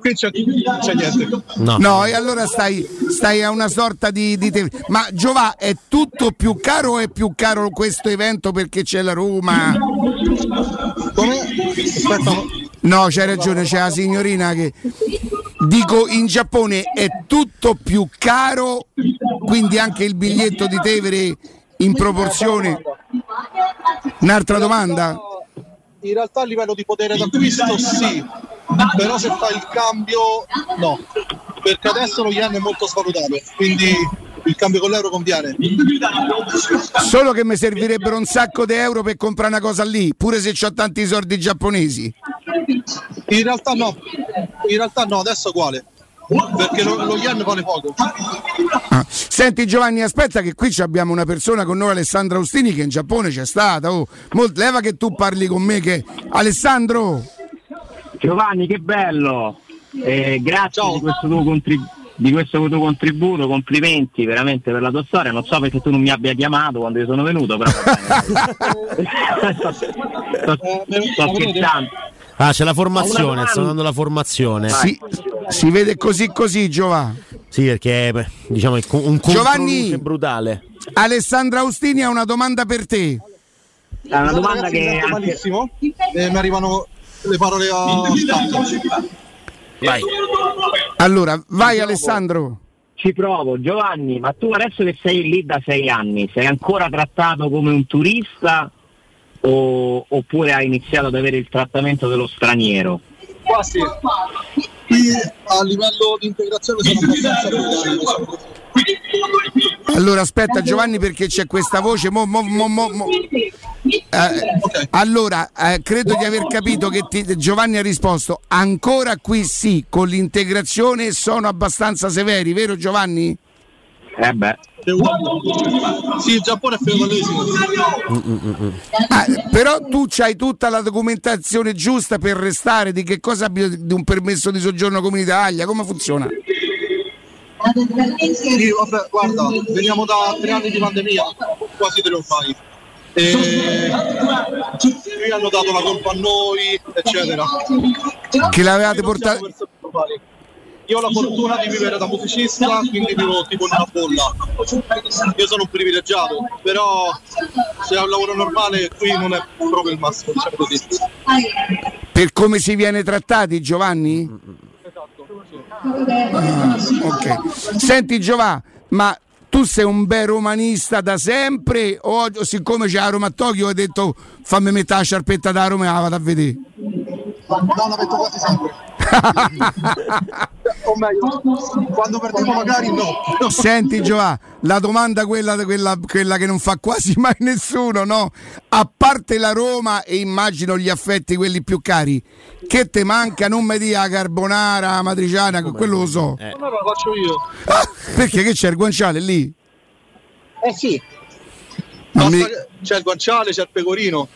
Qui 0.00 0.14
c'è, 0.14 0.30
c'è 0.30 0.94
niente. 0.94 1.42
No. 1.56 1.76
No, 1.78 2.04
e 2.04 2.14
allora 2.14 2.46
stai, 2.46 2.86
stai 3.10 3.42
a 3.42 3.50
una 3.50 3.68
sorta 3.68 4.10
di, 4.10 4.38
di 4.38 4.50
te- 4.50 4.70
Ma 4.88 5.06
Giova, 5.12 5.56
è 5.56 5.74
tutto 5.88 6.30
più 6.32 6.56
caro 6.60 6.92
o 6.92 6.98
è 6.98 7.08
più 7.08 7.32
caro 7.36 7.68
questo 7.70 8.08
evento 8.08 8.52
perché 8.52 8.82
c'è 8.82 9.02
la 9.02 9.12
Roma? 9.12 9.76
Come? 11.14 11.40
Aspetta, 11.76 12.30
no. 12.30 12.44
No, 12.80 13.06
c'hai 13.10 13.26
ragione, 13.26 13.64
c'è 13.64 13.80
la 13.80 13.90
signorina 13.90 14.52
che. 14.54 14.72
Dico 15.66 16.06
in 16.06 16.26
Giappone 16.26 16.82
è 16.94 17.08
tutto 17.26 17.76
più 17.82 18.06
caro, 18.18 18.86
quindi 19.44 19.78
anche 19.78 20.04
il 20.04 20.14
biglietto 20.14 20.66
di 20.66 20.78
Tevere 20.80 21.36
in 21.78 21.94
proporzione. 21.94 22.80
Un'altra 24.20 24.58
domanda? 24.58 25.18
In 26.00 26.14
realtà 26.14 26.42
a 26.42 26.44
livello 26.44 26.74
di 26.74 26.84
potere 26.84 27.16
d'acquisto 27.16 27.76
sì, 27.78 28.24
però 28.96 29.18
se 29.18 29.28
fai 29.38 29.54
il 29.54 29.66
cambio 29.70 30.46
no, 30.78 30.98
perché 31.62 31.88
adesso 31.88 32.22
lo 32.22 32.30
yen 32.30 32.52
è 32.52 32.58
molto 32.58 32.86
svalutato, 32.86 33.38
quindi 33.56 33.94
il 34.44 34.54
cambio 34.54 34.80
con 34.80 34.90
l'euro 34.90 35.10
conviene. 35.10 35.56
Solo 37.02 37.32
che 37.32 37.44
mi 37.44 37.56
servirebbero 37.56 38.16
un 38.16 38.24
sacco 38.24 38.64
di 38.64 38.74
euro 38.74 39.02
per 39.02 39.16
comprare 39.16 39.50
una 39.50 39.60
cosa 39.60 39.84
lì, 39.84 40.14
pure 40.14 40.40
se 40.40 40.54
ho 40.64 40.72
tanti 40.72 41.06
soldi 41.06 41.38
giapponesi. 41.38 42.12
In 43.28 43.42
realtà 43.42 43.72
no, 43.72 43.96
in 44.68 44.76
realtà 44.76 45.04
no, 45.04 45.20
adesso 45.20 45.48
è 45.48 45.50
uguale, 45.50 45.84
perché 46.56 46.82
lo, 46.82 47.04
lo 47.04 47.16
yen 47.16 47.42
vale 47.44 47.62
poco. 47.62 47.94
Ah. 48.88 49.04
Senti 49.08 49.66
Giovanni, 49.66 50.02
aspetta 50.02 50.40
che 50.40 50.54
qui 50.54 50.74
abbiamo 50.78 51.12
una 51.12 51.24
persona 51.24 51.64
con 51.64 51.76
noi, 51.76 51.90
Alessandra 51.90 52.38
Austini, 52.38 52.72
che 52.72 52.82
in 52.82 52.88
Giappone 52.88 53.30
c'è 53.30 53.44
stata. 53.44 53.92
Oh. 53.92 54.06
Leva 54.54 54.80
che 54.80 54.96
tu 54.96 55.14
parli 55.14 55.46
con 55.46 55.62
me 55.62 55.80
che... 55.80 56.04
Alessandro, 56.30 57.22
Giovanni, 58.18 58.66
che 58.66 58.78
bello! 58.78 59.60
Eh, 60.02 60.40
grazie 60.42 60.82
Ciao. 60.82 60.94
di 60.94 61.00
questo 61.00 61.26
tuo 61.26 61.42
contributo. 61.42 61.90
di 62.18 62.32
questo 62.32 62.66
tuo 62.66 62.78
contributo, 62.78 63.46
complimenti 63.46 64.24
veramente 64.24 64.72
per 64.72 64.80
la 64.80 64.90
tua 64.90 65.04
storia. 65.06 65.32
Non 65.32 65.44
so 65.44 65.60
perché 65.60 65.80
tu 65.80 65.90
non 65.90 66.00
mi 66.00 66.10
abbia 66.10 66.32
chiamato 66.34 66.80
quando 66.80 66.98
io 66.98 67.06
sono 67.06 67.22
venuto, 67.22 67.56
però 67.58 67.70
bene. 68.94 69.08
sto, 69.58 69.72
sto- 69.72 70.58
sto 71.12 71.34
scherzando. 71.34 71.90
Ah, 72.38 72.52
c'è 72.52 72.64
la 72.64 72.74
formazione, 72.74 73.46
stanno 73.46 73.66
dando 73.68 73.82
la 73.82 73.92
formazione. 73.92 74.68
Si, 74.68 74.98
si 75.48 75.70
vede 75.70 75.96
così 75.96 76.28
così 76.28 76.68
Giova. 76.68 77.14
Sì, 77.48 77.64
perché 77.64 78.10
beh, 78.12 78.28
diciamo 78.48 78.76
è 78.76 78.82
un 78.90 79.18
Giovanni! 79.22 79.96
brutale. 79.98 80.64
Alessandra 80.92 81.60
Austini 81.60 82.02
ha 82.02 82.10
una 82.10 82.24
domanda 82.24 82.66
per 82.66 82.86
te. 82.86 83.18
È 84.08 84.16
una 84.16 84.32
domanda 84.32 84.62
Ragazzi, 84.62 84.76
che 84.76 84.88
anche, 84.98 85.10
malissimo 85.10 85.70
e 85.80 86.30
mi 86.30 86.36
arrivano 86.36 86.86
le 87.22 87.36
parole 87.36 87.68
a. 87.72 88.02
Vai. 89.78 90.00
Allora, 90.96 91.42
vai 91.48 91.80
Alessandro. 91.80 92.58
Ci 92.94 93.12
provo, 93.12 93.60
Giovanni, 93.60 94.18
ma 94.20 94.32
tu 94.32 94.50
adesso 94.52 94.82
che 94.82 94.96
sei 95.02 95.22
lì 95.28 95.44
da 95.44 95.60
sei 95.64 95.90
anni, 95.90 96.30
sei 96.32 96.46
ancora 96.46 96.88
trattato 96.88 97.50
come 97.50 97.70
un 97.70 97.86
turista 97.86 98.70
o- 99.40 100.06
oppure 100.08 100.52
hai 100.54 100.64
iniziato 100.66 101.08
ad 101.08 101.14
avere 101.14 101.36
il 101.36 101.48
trattamento 101.50 102.08
dello 102.08 102.26
straniero? 102.26 103.00
Quasi. 103.42 103.78
Qui 103.80 105.10
a 105.44 105.62
livello 105.64 106.16
di 106.18 106.26
integrazione 106.28 106.80
sono 106.82 107.00
abbastanza. 107.12 108.38
Allora 109.94 110.20
aspetta 110.22 110.62
Giovanni 110.62 110.98
perché 110.98 111.26
c'è 111.26 111.46
questa 111.46 111.80
voce. 111.80 112.10
mo- 112.10 112.26
mo- 112.26 112.42
mo- 112.42 112.68
mo- 112.68 112.88
mo- 112.92 113.06
Eh, 113.88 114.88
allora, 114.90 115.50
eh, 115.56 115.80
credo 115.82 116.16
di 116.16 116.24
aver 116.24 116.46
capito 116.48 116.88
che 116.88 117.06
ti- 117.08 117.36
Giovanni 117.36 117.76
ha 117.76 117.82
risposto 117.82 118.40
ancora 118.48 119.16
qui 119.16 119.44
sì, 119.44 119.84
con 119.88 120.08
l'integrazione 120.08 121.12
sono 121.12 121.46
abbastanza 121.46 122.08
severi, 122.08 122.52
vero 122.52 122.76
Giovanni? 122.76 123.36
Eh 124.18 124.32
beh, 124.32 124.56
Sì, 126.20 126.32
il 126.34 126.40
Giappone 126.40 126.76
è 126.76 126.78
feudalesimo. 126.82 127.42
Ah, 129.08 129.26
però 129.50 129.78
tu 129.80 130.06
c'hai 130.08 130.36
tutta 130.36 130.68
la 130.70 130.80
documentazione 130.80 131.72
giusta 131.74 132.18
per 132.18 132.36
restare, 132.36 132.92
di 132.92 133.02
che 133.02 133.20
cosa 133.20 133.46
abbia 133.46 133.68
di 133.68 133.92
un 133.92 134.04
permesso 134.04 134.50
di 134.50 134.58
soggiorno 134.60 135.00
come 135.02 135.18
in 135.18 135.24
Italia, 135.24 135.66
come 135.66 135.84
funziona? 135.84 136.28
Sì, 138.34 138.70
vabbè, 138.70 139.08
guarda, 139.10 139.48
veniamo 139.68 140.04
da 140.04 140.36
tre 140.40 140.50
anni 140.50 140.70
di 140.70 140.78
pandemia, 140.78 141.24
quasi 141.76 142.02
trionfai. 142.02 142.56
E 143.12 143.32
qui 143.32 145.30
hanno 145.30 145.48
dato 145.48 145.72
la 145.72 145.80
colpa 145.80 146.10
a 146.10 146.14
noi, 146.14 146.80
eccetera. 146.94 147.44
Che 148.50 148.62
l'avevate 148.62 149.02
portato... 149.02 149.48
Io 150.88 150.98
ho 150.98 151.00
la 151.00 151.10
fortuna 151.10 151.56
di 151.56 151.68
vivere 151.68 151.98
da 151.98 152.06
musicista, 152.06 152.78
quindi 152.88 153.12
vivo 153.16 153.44
tipo 153.48 153.66
in 153.66 153.72
una 153.72 153.86
bolla. 153.90 154.32
Io 155.36 155.46
sono 155.46 155.62
un 155.62 155.68
privilegiato, 155.68 156.36
però 156.62 157.10
se 157.82 157.96
ho 157.96 158.04
un 158.04 158.10
lavoro 158.10 158.36
normale 158.36 158.88
qui 158.96 159.10
non 159.10 159.34
è 159.34 159.42
proprio 159.56 159.92
il 159.92 159.98
massimo, 159.98 160.32
diciamo 160.32 160.54
così. 160.56 160.80
Per 162.12 162.32
come 162.32 162.60
si 162.60 162.76
viene 162.76 163.02
trattati 163.02 163.60
Giovanni? 163.60 164.30
Ah, 166.32 166.76
ok. 167.02 167.76
Senti 167.76 168.20
Giovanni, 168.20 168.62
ma 168.88 169.16
tu 169.48 169.64
sei 169.64 169.84
un 169.84 170.04
bel 170.06 170.26
romanista 170.26 171.00
da 171.00 171.16
sempre 171.16 171.98
o 172.00 172.28
siccome 172.42 172.86
c'è 172.86 172.98
la 172.98 173.08
Roma 173.08 173.26
a 173.26 173.30
Tokyo 173.30 173.68
hai 173.68 173.74
detto 173.74 174.14
fammi 174.42 174.72
mettere 174.72 174.98
la 174.98 175.04
sciarpetta 175.04 175.52
da 175.52 175.66
Roma 175.66 175.84
e 175.84 175.92
la 175.92 176.00
vado 176.00 176.14
a 176.14 176.18
vedere? 176.18 176.56
No, 177.48 177.88
la 177.88 177.96
metto 177.96 178.16
quasi 178.16 178.38
sempre. 178.38 178.74
o 180.84 180.96
meglio, 180.96 181.42
quando 181.92 182.18
perdevo 182.18 182.52
magari 182.52 182.92
no. 182.92 183.48
Senti 183.50 184.02
Giovanni, 184.02 184.38
la 184.60 184.78
domanda 184.80 185.26
quella, 185.26 185.56
quella, 185.64 185.96
quella 186.04 186.36
che 186.38 186.46
non 186.46 186.58
fa 186.58 186.76
quasi 186.80 187.14
mai 187.16 187.36
nessuno, 187.38 188.04
no? 188.04 188.30
A 188.70 188.90
parte 188.96 189.38
la 189.38 189.52
Roma 189.52 190.02
e 190.02 190.16
immagino 190.16 190.76
gli 190.76 190.88
affetti 190.88 191.36
quelli 191.36 191.62
più 191.62 191.80
cari, 191.80 192.22
che 192.66 192.90
te 192.90 193.04
manca? 193.04 193.46
Non 193.48 193.64
mi 193.64 193.78
dia 193.78 194.08
carbonara, 194.08 195.00
matriciana, 195.02 195.62
quello 195.62 195.98
lo 195.98 196.06
so. 196.06 196.36
Eh. 196.38 196.50
Allora 196.50 196.70
lo 196.70 196.92
faccio 196.92 197.14
io. 197.14 197.34
Ah, 197.66 197.88
perché 198.16 198.42
che 198.42 198.52
c'è 198.52 198.68
il 198.70 198.76
guanciale 198.76 199.20
lì? 199.20 199.52
Eh 200.64 200.74
sì. 200.74 201.00
Mi- 202.12 202.30
che- 202.44 202.66
C'è 202.82 202.96
il 202.96 203.02
guanciale, 203.02 203.50
c'è 203.50 203.62
il 203.62 203.68
pecorino, 203.70 204.26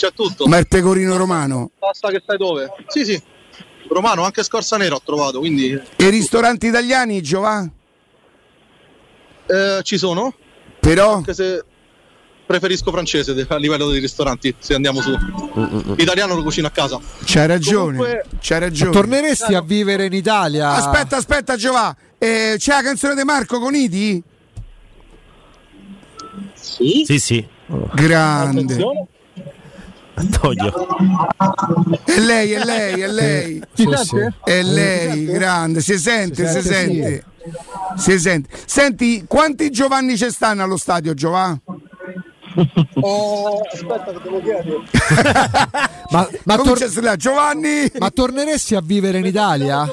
c'è 0.00 0.12
tutto. 0.14 0.46
ma 0.46 0.56
il 0.56 0.66
pecorino 0.66 1.18
romano? 1.18 1.72
Basta 1.78 2.08
che 2.10 2.20
stai 2.22 2.38
dove? 2.38 2.72
Sì, 2.86 3.04
sì. 3.04 3.22
Romano, 3.88 4.22
anche 4.24 4.42
scorza 4.42 4.78
nera 4.78 4.94
ho 4.94 5.02
trovato, 5.04 5.40
quindi 5.40 5.72
E 5.72 6.04
i 6.06 6.08
ristoranti 6.10 6.68
italiani, 6.68 7.20
Giovanni? 7.20 7.70
eh, 9.46 9.80
ci 9.82 9.98
sono, 9.98 10.32
Però 10.78 11.16
anche 11.16 11.34
se 11.34 11.62
preferisco 12.46 12.90
francese 12.90 13.44
a 13.48 13.56
livello 13.56 13.90
di 13.90 13.98
ristoranti, 13.98 14.54
se 14.58 14.72
andiamo 14.74 15.00
su. 15.02 15.14
L'italiano 15.96 16.34
lo 16.34 16.42
cucino 16.42 16.66
a 16.66 16.70
casa. 16.70 16.98
c'hai 17.24 17.46
ragione, 17.46 17.96
Comunque- 17.98 18.24
c'hai 18.40 18.60
ragione. 18.60 18.90
Torneresti 18.92 19.52
a 19.54 19.60
vivere 19.60 20.06
in 20.06 20.12
Italia? 20.14 20.70
Aspetta, 20.70 21.16
aspetta 21.16 21.56
Giovanni, 21.56 21.94
eh, 22.18 22.54
c'è 22.56 22.72
la 22.72 22.82
canzone 22.82 23.14
di 23.16 23.22
Marco 23.24 23.58
con 23.58 23.74
Idi? 23.74 24.22
sì. 26.54 27.02
Sì, 27.04 27.18
sì. 27.18 27.46
Grande. 27.94 28.62
Attenzione. 28.62 29.06
Antonio. 30.20 30.86
È 32.04 32.18
lei, 32.18 32.52
è 32.52 32.64
lei, 32.64 33.00
è 33.00 33.08
lei. 33.08 33.62
Sì. 33.72 33.88
È 34.44 34.62
lei, 34.62 35.24
grande, 35.24 35.80
si 35.80 35.98
sente, 35.98 36.46
si 36.46 36.60
Si 36.60 36.68
sente. 36.68 37.24
Si 37.96 38.18
sente. 38.18 38.48
Senti, 38.66 39.24
quanti 39.26 39.70
Giovanni 39.70 40.16
ci 40.16 40.30
stanno 40.30 40.62
allo 40.62 40.76
stadio, 40.76 41.14
Giovanni? 41.14 41.60
Oh, 43.00 43.60
aspetta 43.72 44.12
che 44.12 44.20
devo 44.22 44.40
chiedere. 44.42 44.78
Ma, 46.10 46.28
ma, 46.42 46.56
tor- 46.56 47.16
Giovanni! 47.16 47.88
ma 47.98 48.10
torneresti 48.10 48.74
a 48.74 48.80
vivere 48.82 49.18
in 49.18 49.26
Italia? 49.26 49.88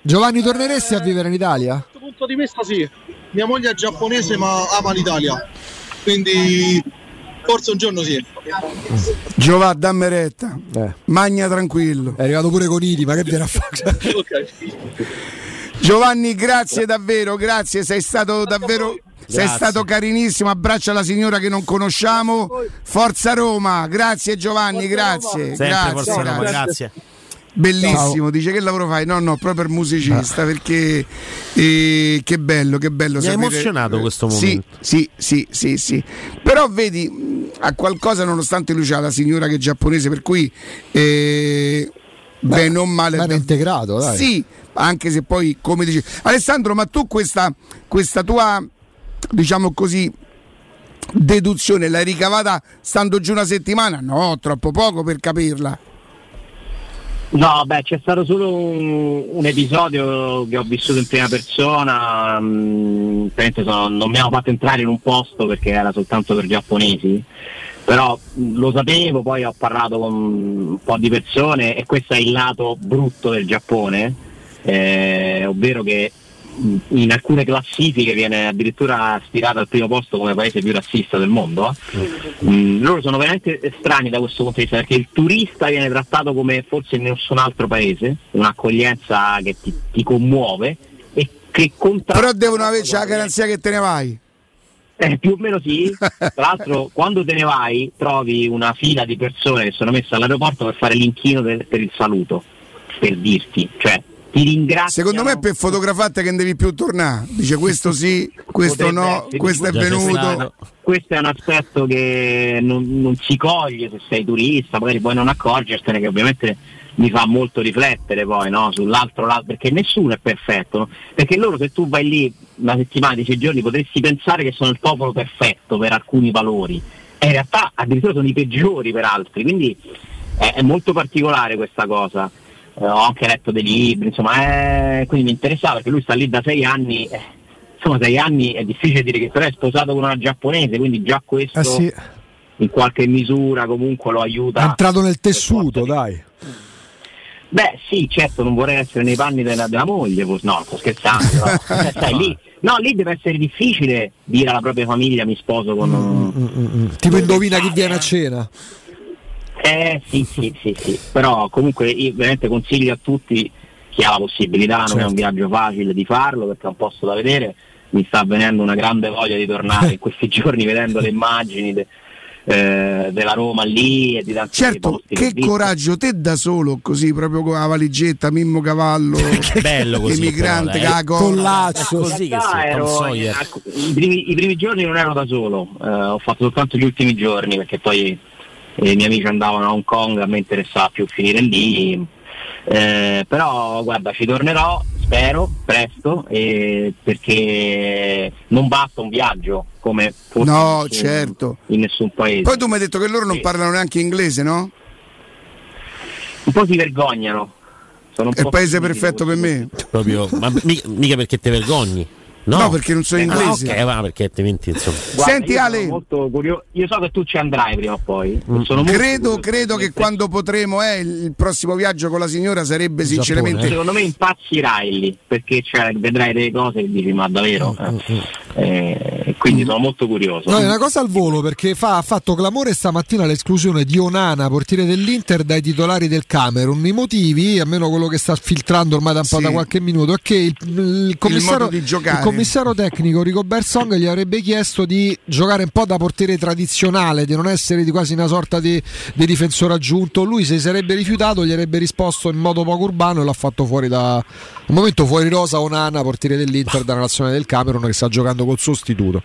Giovanni, 0.00 0.40
torneresti 0.40 0.94
a 0.94 1.00
vivere 1.00 1.28
in 1.28 1.34
Italia? 1.34 1.74
Da 1.74 1.82
questo 1.82 1.98
punto 1.98 2.26
di 2.26 2.34
vista 2.34 2.62
sì. 2.62 2.88
Mia 3.32 3.44
moglie 3.46 3.70
è 3.70 3.74
giapponese 3.74 4.38
ma 4.38 4.62
ama 4.78 4.92
l'Italia. 4.92 5.46
Quindi 6.02 6.82
forse 7.50 7.72
un 7.72 7.78
giorno 7.78 8.02
sì. 8.02 8.24
Giovanni, 9.34 9.80
dammi 9.80 10.08
retta. 10.08 10.56
Eh. 10.74 10.94
Magna 11.06 11.48
tranquillo. 11.48 12.14
È 12.16 12.22
arrivato 12.22 12.48
pure 12.48 12.66
con 12.66 12.82
Idi, 12.82 13.04
ma 13.04 13.14
che 13.14 13.24
viene 13.24 13.42
a 13.42 13.46
fare? 13.46 13.98
Giovanni, 15.80 16.34
grazie 16.34 16.86
davvero, 16.86 17.36
grazie, 17.36 17.82
sei 17.84 18.00
stato 18.00 18.44
davvero. 18.44 18.96
Sei 19.26 19.44
Grazie. 19.44 19.56
stato 19.68 19.84
carinissimo, 19.84 20.50
abbraccia 20.50 20.92
la 20.92 21.04
signora 21.04 21.38
che 21.38 21.48
non 21.48 21.62
conosciamo. 21.62 22.48
Forza 22.82 23.32
Roma, 23.32 23.86
grazie 23.86 24.36
Giovanni, 24.36 24.88
grazie. 24.88 25.54
Sempre 25.54 25.68
grazie, 25.68 25.92
forza 25.92 26.14
Roma, 26.14 26.38
grazie. 26.38 26.50
grazie. 26.50 26.90
Bellissimo, 27.52 28.30
dice 28.30 28.52
che 28.52 28.60
lavoro 28.60 28.86
fai? 28.86 29.04
No, 29.06 29.18
no, 29.18 29.36
proprio 29.36 29.64
per 29.64 29.68
musicista, 29.68 30.44
perché 30.44 31.04
eh, 31.54 32.20
che 32.22 32.38
bello, 32.38 32.78
che 32.78 32.90
bello. 32.90 33.18
Mi 33.18 33.24
sapere- 33.24 33.42
emozionato 33.42 34.00
questo 34.00 34.28
Sì, 34.30 34.44
momento. 34.44 34.76
sì, 34.80 35.08
sì, 35.16 35.46
sì, 35.50 35.76
sì. 35.76 36.02
Però 36.42 36.68
vedi, 36.68 37.50
ha 37.58 37.74
qualcosa 37.74 38.24
nonostante 38.24 38.72
lui 38.72 38.84
c'ha 38.86 39.00
la 39.00 39.10
signora 39.10 39.48
che 39.48 39.56
è 39.56 39.58
giapponese, 39.58 40.08
per 40.08 40.22
cui 40.22 40.50
eh, 40.92 41.90
beh, 42.38 42.68
non 42.68 42.88
male. 42.90 43.16
bene 43.16 43.34
integrato, 43.34 43.98
dai. 43.98 44.16
Sì, 44.16 44.44
anche 44.74 45.10
se 45.10 45.22
poi, 45.22 45.58
come 45.60 45.84
dici... 45.84 46.02
Alessandro, 46.22 46.74
ma 46.74 46.86
tu 46.86 47.08
questa, 47.08 47.52
questa 47.88 48.22
tua, 48.22 48.64
diciamo 49.28 49.72
così, 49.72 50.10
deduzione 51.12 51.88
l'hai 51.88 52.04
ricavata 52.04 52.62
stando 52.80 53.18
giù 53.18 53.32
una 53.32 53.44
settimana? 53.44 53.98
No, 54.00 54.38
troppo 54.40 54.70
poco 54.70 55.02
per 55.02 55.18
capirla. 55.18 55.78
No, 57.32 57.62
beh, 57.64 57.82
c'è 57.82 57.98
stato 58.02 58.24
solo 58.24 58.52
un, 58.52 59.24
un 59.30 59.46
episodio 59.46 60.48
che 60.48 60.56
ho 60.56 60.64
vissuto 60.64 60.98
in 60.98 61.06
prima 61.06 61.28
persona. 61.28 62.40
mm, 62.40 63.26
praticamente 63.28 63.62
sono- 63.62 63.88
non 63.88 64.10
mi 64.10 64.18
hanno 64.18 64.30
fatto 64.30 64.50
entrare 64.50 64.82
in 64.82 64.88
un 64.88 65.00
posto 65.00 65.46
perché 65.46 65.70
era 65.70 65.92
soltanto 65.92 66.34
per 66.34 66.46
giapponesi. 66.46 67.22
Però 67.84 68.18
mm, 68.38 68.56
lo 68.56 68.72
sapevo, 68.74 69.22
poi 69.22 69.44
ho 69.44 69.54
parlato 69.56 69.98
con 70.00 70.12
un 70.12 70.78
po' 70.82 70.96
di 70.98 71.08
persone 71.08 71.76
e 71.76 71.86
questo 71.86 72.14
è 72.14 72.18
il 72.18 72.32
lato 72.32 72.76
brutto 72.78 73.30
del 73.30 73.46
Giappone, 73.46 74.12
eh, 74.62 75.44
ovvero 75.46 75.82
che 75.84 76.10
mh, 76.12 76.29
in 76.88 77.10
alcune 77.12 77.44
classifiche 77.44 78.12
viene 78.12 78.48
addirittura 78.48 79.20
stirato 79.26 79.58
al 79.58 79.68
primo 79.68 79.88
posto 79.88 80.18
come 80.18 80.34
paese 80.34 80.60
più 80.60 80.72
razzista 80.72 81.18
del 81.18 81.28
mondo. 81.28 81.74
Mm, 82.44 82.82
loro 82.82 83.00
sono 83.00 83.18
veramente 83.18 83.60
strani 83.78 84.10
da 84.10 84.18
questo 84.18 84.42
punto 84.42 84.58
di 84.58 84.66
vista 84.66 84.78
perché 84.78 84.94
il 84.94 85.08
turista 85.12 85.68
viene 85.68 85.88
trattato 85.88 86.34
come 86.34 86.64
forse 86.66 86.96
in 86.96 87.02
nessun 87.02 87.38
altro 87.38 87.66
paese, 87.66 88.16
un'accoglienza 88.32 89.38
che 89.42 89.56
ti, 89.60 89.72
ti 89.92 90.02
commuove 90.02 90.76
e 91.14 91.28
che 91.50 91.72
conta. 91.76 92.14
Però 92.14 92.32
devono 92.32 92.64
averci 92.64 92.92
la 92.92 93.04
garanzia 93.04 93.46
che 93.46 93.58
te 93.58 93.70
ne 93.70 93.78
vai. 93.78 94.18
Eh, 95.02 95.16
più 95.16 95.32
o 95.32 95.36
meno 95.38 95.58
sì. 95.60 95.90
Tra 95.96 96.30
l'altro, 96.34 96.90
quando 96.92 97.24
te 97.24 97.32
ne 97.32 97.44
vai, 97.44 97.90
trovi 97.96 98.46
una 98.46 98.74
fila 98.74 99.06
di 99.06 99.16
persone 99.16 99.64
che 99.64 99.70
sono 99.70 99.90
messe 99.90 100.14
all'aeroporto 100.14 100.66
per 100.66 100.76
fare 100.76 100.94
l'inchino 100.94 101.40
per, 101.42 101.66
per 101.66 101.80
il 101.80 101.90
saluto, 101.96 102.44
per 102.98 103.16
dirti. 103.16 103.66
Cioè, 103.78 104.02
ti 104.30 104.42
ringrazio. 104.42 105.02
Secondo 105.02 105.24
me 105.24 105.38
per 105.38 105.54
fotografate 105.54 106.22
che 106.22 106.28
non 106.28 106.36
devi 106.36 106.56
più 106.56 106.74
tornare. 106.74 107.26
Dice 107.30 107.56
questo 107.56 107.92
sì, 107.92 108.30
questo 108.46 108.84
Potrebbe 108.84 109.00
no, 109.00 109.16
essere, 109.16 109.36
questo 109.36 109.66
è 109.66 109.70
venuto. 109.72 110.54
Questo 110.80 111.14
è 111.14 111.18
un 111.18 111.26
aspetto 111.26 111.86
che 111.86 112.58
non, 112.62 113.00
non 113.00 113.14
si 113.16 113.36
coglie 113.36 113.90
se 113.90 114.00
sei 114.08 114.24
turista, 114.24 114.78
magari 114.78 115.00
puoi 115.00 115.14
non 115.14 115.28
accorgertene, 115.28 116.00
che 116.00 116.06
ovviamente 116.08 116.56
mi 116.96 117.10
fa 117.10 117.26
molto 117.26 117.60
riflettere 117.60 118.24
poi 118.24 118.50
no? 118.50 118.70
sull'altro 118.72 119.26
lato, 119.26 119.44
perché 119.46 119.70
nessuno 119.70 120.12
è 120.14 120.18
perfetto, 120.18 120.78
no? 120.78 120.88
perché 121.14 121.36
loro 121.36 121.56
se 121.56 121.72
tu 121.72 121.88
vai 121.88 122.08
lì 122.08 122.32
una 122.56 122.76
settimana, 122.76 123.14
dieci 123.14 123.38
giorni, 123.38 123.62
potresti 123.62 124.00
pensare 124.00 124.42
che 124.42 124.52
sono 124.52 124.70
il 124.70 124.78
popolo 124.80 125.12
perfetto 125.12 125.78
per 125.78 125.92
alcuni 125.92 126.30
valori, 126.30 126.80
e 127.18 127.26
in 127.26 127.32
realtà 127.32 127.72
addirittura 127.74 128.12
sono 128.12 128.26
i 128.26 128.32
peggiori 128.32 128.92
per 128.92 129.04
altri, 129.04 129.42
quindi 129.42 129.76
è, 130.36 130.54
è 130.54 130.62
molto 130.62 130.92
particolare 130.92 131.56
questa 131.56 131.86
cosa. 131.86 132.30
Eh, 132.74 132.84
ho 132.86 133.02
anche 133.04 133.26
letto 133.26 133.50
dei 133.50 133.62
libri, 133.62 134.08
insomma, 134.08 135.00
eh, 135.00 135.06
quindi 135.06 135.26
mi 135.26 135.32
interessava 135.32 135.74
perché 135.74 135.90
lui 135.90 136.02
sta 136.02 136.14
lì 136.14 136.28
da 136.28 136.40
sei 136.44 136.64
anni. 136.64 137.06
eh, 137.06 137.20
insomma, 137.76 137.98
sei 138.00 138.18
anni 138.18 138.52
è 138.52 138.64
difficile 138.64 139.02
dire 139.02 139.18
che 139.18 139.30
però 139.30 139.46
è 139.46 139.50
sposato 139.52 139.92
con 139.94 140.02
una 140.04 140.16
giapponese, 140.16 140.78
quindi 140.78 141.02
già 141.02 141.20
questo 141.24 141.58
Eh 141.60 141.64
sì, 141.64 141.92
in 142.56 142.70
qualche 142.70 143.06
misura 143.06 143.66
comunque 143.66 144.12
lo 144.12 144.20
aiuta. 144.20 144.60
è 144.62 144.64
entrato 144.64 145.00
nel 145.02 145.18
tessuto, 145.20 145.84
dai. 145.84 146.22
Beh, 147.52 147.78
sì, 147.88 148.06
certo, 148.08 148.44
non 148.44 148.54
vorrei 148.54 148.76
essere 148.76 149.02
nei 149.02 149.16
panni 149.16 149.42
della, 149.42 149.66
della 149.66 149.84
moglie, 149.84 150.24
no, 150.24 150.62
sto 150.64 150.76
scherzando. 150.76 151.26
però. 151.30 151.46
Eh, 151.88 151.92
sai, 151.98 152.16
lì, 152.16 152.38
no, 152.60 152.76
lì 152.78 152.94
deve 152.94 153.12
essere 153.12 153.38
difficile 153.38 154.12
dire 154.22 154.50
alla 154.50 154.60
propria 154.60 154.86
famiglia 154.86 155.24
mi 155.24 155.34
sposo 155.34 155.74
con 155.74 155.92
un. 155.92 156.32
Mm, 156.36 156.86
Tipo 156.98 157.16
indovina 157.16 157.58
chi 157.58 157.70
viene 157.72 157.94
a 157.94 157.98
cena. 157.98 158.48
Eh 159.62 160.00
sì, 160.08 160.24
sì, 160.30 160.54
sì, 160.60 160.74
sì. 160.78 160.98
Però 161.12 161.48
comunque 161.48 161.90
io 161.90 162.12
veramente 162.14 162.48
consiglio 162.48 162.94
a 162.94 162.98
tutti 163.00 163.50
chi 163.90 164.02
ha 164.04 164.10
la 164.10 164.16
possibilità, 164.18 164.76
non 164.78 164.84
è 164.86 164.90
Certo. 164.90 165.08
un 165.08 165.14
viaggio 165.14 165.48
facile 165.48 165.92
di 165.92 166.04
farlo 166.04 166.46
perché 166.46 166.62
è 166.64 166.68
un 166.68 166.76
posto 166.76 167.06
da 167.06 167.14
vedere. 167.14 167.54
Mi 167.90 168.04
sta 168.06 168.24
venendo 168.24 168.62
una 168.62 168.74
grande 168.74 169.08
voglia 169.08 169.36
di 169.36 169.46
tornare 169.46 169.92
in 169.92 169.98
questi 169.98 170.28
giorni 170.28 170.64
vedendo 170.64 171.00
le 171.00 171.08
immagini 171.08 171.72
de- 171.72 171.86
eh, 172.44 173.10
della 173.12 173.32
Roma 173.32 173.64
lì 173.64 174.16
e 174.16 174.22
di 174.22 174.32
tanti 174.32 174.54
Certo, 174.56 174.90
posti 174.92 175.14
che 175.14 175.30
visto. 175.34 175.50
coraggio 175.50 175.96
te 175.98 176.12
da 176.14 176.36
solo, 176.36 176.78
così 176.80 177.12
proprio 177.12 177.42
con 177.42 177.52
la 177.52 177.66
valigetta, 177.66 178.30
Mimmo 178.30 178.60
Cavallo, 178.62 179.18
bello 179.60 180.00
così, 180.00 180.22
emigrante, 180.22 180.78
però, 180.78 181.30
È 181.30 181.34
Lazzo. 181.34 181.98
così 181.98 182.28
che 182.28 182.38
si 182.40 182.56
ero- 182.56 183.14
ecco, 183.14 183.60
i, 183.64 183.92
primi, 183.92 184.30
i 184.30 184.34
primi 184.34 184.56
giorni 184.56 184.84
non 184.84 184.96
ero 184.96 185.12
da 185.12 185.26
solo, 185.26 185.68
eh, 185.82 185.88
ho 185.88 186.18
fatto 186.18 186.44
soltanto 186.44 186.78
gli 186.78 186.84
ultimi 186.84 187.14
giorni 187.14 187.56
perché 187.56 187.78
poi 187.78 188.06
eh, 188.06 188.18
i 188.76 188.94
miei 188.94 189.04
amici 189.06 189.26
andavano 189.26 189.64
a 189.66 189.72
Hong 189.72 189.84
Kong, 189.84 190.18
a 190.18 190.26
me 190.26 190.38
interessava 190.38 190.90
più 190.92 191.06
finire 191.06 191.40
lì. 191.40 192.06
Eh, 192.64 193.24
però 193.26 193.82
guarda, 193.82 194.12
ci 194.12 194.26
tornerò, 194.26 194.82
spero, 195.00 195.50
presto, 195.64 196.24
eh, 196.28 196.92
perché 197.02 198.30
non 198.48 198.68
basta 198.68 199.00
un 199.00 199.08
viaggio 199.08 199.64
come 199.80 200.12
forse 200.28 200.50
No, 200.50 200.82
in 200.84 200.90
certo. 200.90 201.56
in 201.66 201.80
nessun 201.80 202.10
paese. 202.10 202.42
Poi 202.42 202.56
tu 202.58 202.66
mi 202.66 202.74
hai 202.74 202.80
detto 202.80 202.98
che 202.98 203.08
loro 203.08 203.24
non 203.24 203.36
Sì. 203.36 203.40
parlano 203.40 203.70
neanche 203.70 203.98
inglese, 203.98 204.42
no? 204.42 204.70
Un 206.44 206.52
po' 206.52 206.66
si 206.66 206.76
vergognano. 206.76 207.52
Sono 208.12 208.28
un 208.28 208.34
È 208.34 208.40
il 208.40 208.48
paese 208.48 208.80
perfetto 208.80 209.24
per 209.24 209.36
me. 209.36 209.68
Proprio, 209.90 210.28
ma 210.32 210.52
mica, 210.64 210.88
mica 210.88 211.16
perché 211.16 211.38
te 211.38 211.50
vergogni. 211.50 212.06
No, 212.50 212.58
No, 212.64 212.68
perché 212.70 212.92
non 212.94 213.02
so 213.04 213.16
Eh, 213.16 213.22
inglese. 213.22 213.70
Ah, 213.72 213.80
ok, 213.80 213.84
va, 213.84 214.00
perché 214.02 214.24
altrimenti 214.24 214.70
insomma. 214.70 214.96
Guarda, 215.14 215.32
Senti, 215.32 215.50
io 215.52 215.56
sono 215.56 215.66
Ale. 215.66 215.86
molto 215.86 216.28
curio- 216.30 216.64
Io 216.72 216.86
so 216.88 216.98
che 217.00 217.10
tu 217.10 217.24
ci 217.24 217.36
andrai 217.36 217.76
prima 217.76 217.92
o 217.94 218.00
poi. 218.04 218.40
Mm. 218.50 218.62
Sono 218.62 218.82
Credo, 218.82 219.30
curioso. 219.34 219.38
credo 219.40 219.76
che 219.76 219.92
quando 219.92 220.28
potremo, 220.28 220.82
eh, 220.82 220.98
il 221.00 221.32
prossimo 221.36 221.74
viaggio 221.74 222.08
con 222.10 222.18
la 222.20 222.26
signora 222.28 222.64
sarebbe 222.64 223.02
Giappone, 223.04 223.22
sinceramente. 223.24 223.68
Secondo 223.68 223.92
me 223.92 224.00
impazzirai 224.02 224.98
lì 225.00 225.18
perché 225.26 225.62
cioè, 225.62 225.92
vedrai 225.94 226.32
delle 226.32 226.50
cose 226.52 226.80
che 226.80 226.90
dici 226.90 227.12
ma 227.12 227.28
davvero 227.28 227.76
eh, 228.54 229.24
eh, 229.26 229.29
quindi 229.40 229.64
sono 229.64 229.78
molto 229.78 230.06
curioso 230.06 230.50
No, 230.50 230.58
è 230.58 230.64
una 230.66 230.76
cosa 230.76 231.00
al 231.00 231.08
volo 231.08 231.40
perché 231.40 231.74
fa- 231.74 231.96
ha 231.96 232.02
fatto 232.02 232.34
clamore 232.34 232.74
stamattina 232.74 233.24
l'esclusione 233.24 233.84
di 233.84 233.96
Onana, 233.96 234.48
portiere 234.48 234.84
dell'Inter, 234.84 235.44
dai 235.44 235.62
titolari 235.62 236.08
del 236.08 236.26
Camerun. 236.26 236.84
I 236.86 236.92
motivi, 236.92 237.58
almeno 237.58 237.88
quello 237.88 238.06
che 238.06 238.18
sta 238.18 238.36
filtrando 238.36 238.96
ormai 238.96 239.14
da 239.14 239.20
un 239.20 239.26
po' 239.28 239.38
Sì. 239.38 239.42
da 239.42 239.50
qualche 239.50 239.80
minuto, 239.80 240.12
è 240.12 240.16
che 240.22 240.34
il, 240.34 240.54
il 240.60 241.16
commissario, 241.18 241.82
giocare. 241.82 242.18
il 242.18 242.22
commissario 242.24 242.74
tecnico 242.74 243.22
Rico 243.22 243.42
Bersong 243.42 243.94
gli 243.94 244.06
avrebbe 244.06 244.42
chiesto 244.42 244.84
di 244.84 245.16
giocare 245.24 245.62
un 245.62 245.70
po' 245.70 245.86
da 245.86 245.96
portiere 245.96 246.36
tradizionale, 246.36 247.24
di 247.24 247.34
non 247.34 247.46
essere 247.48 247.82
di 247.82 247.90
quasi 247.90 248.12
una 248.12 248.26
sorta 248.26 248.60
di, 248.60 248.80
di 249.14 249.24
difensore 249.26 249.72
aggiunto. 249.74 250.22
Lui 250.22 250.44
se 250.44 250.56
si 250.56 250.60
sarebbe 250.60 250.94
rifiutato 250.94 251.46
gli 251.46 251.52
avrebbe 251.52 251.78
risposto 251.78 252.28
in 252.28 252.36
modo 252.36 252.62
poco 252.62 252.84
urbano 252.84 253.22
e 253.22 253.24
l'ha 253.24 253.32
fatto 253.32 253.64
fuori 253.64 253.88
da... 253.88 254.16
Al 254.16 254.76
momento 254.76 255.06
fuori 255.06 255.28
rosa 255.28 255.58
Onana, 255.60 256.02
portiere 256.02 256.36
dell'Inter 256.36 256.84
dalla 256.84 257.00
nazionale 257.00 257.36
del 257.36 257.46
Camerun 257.46 257.82
che 257.82 257.92
sta 257.92 258.08
giocando 258.08 258.44
col 258.44 258.58
sostituto. 258.58 259.22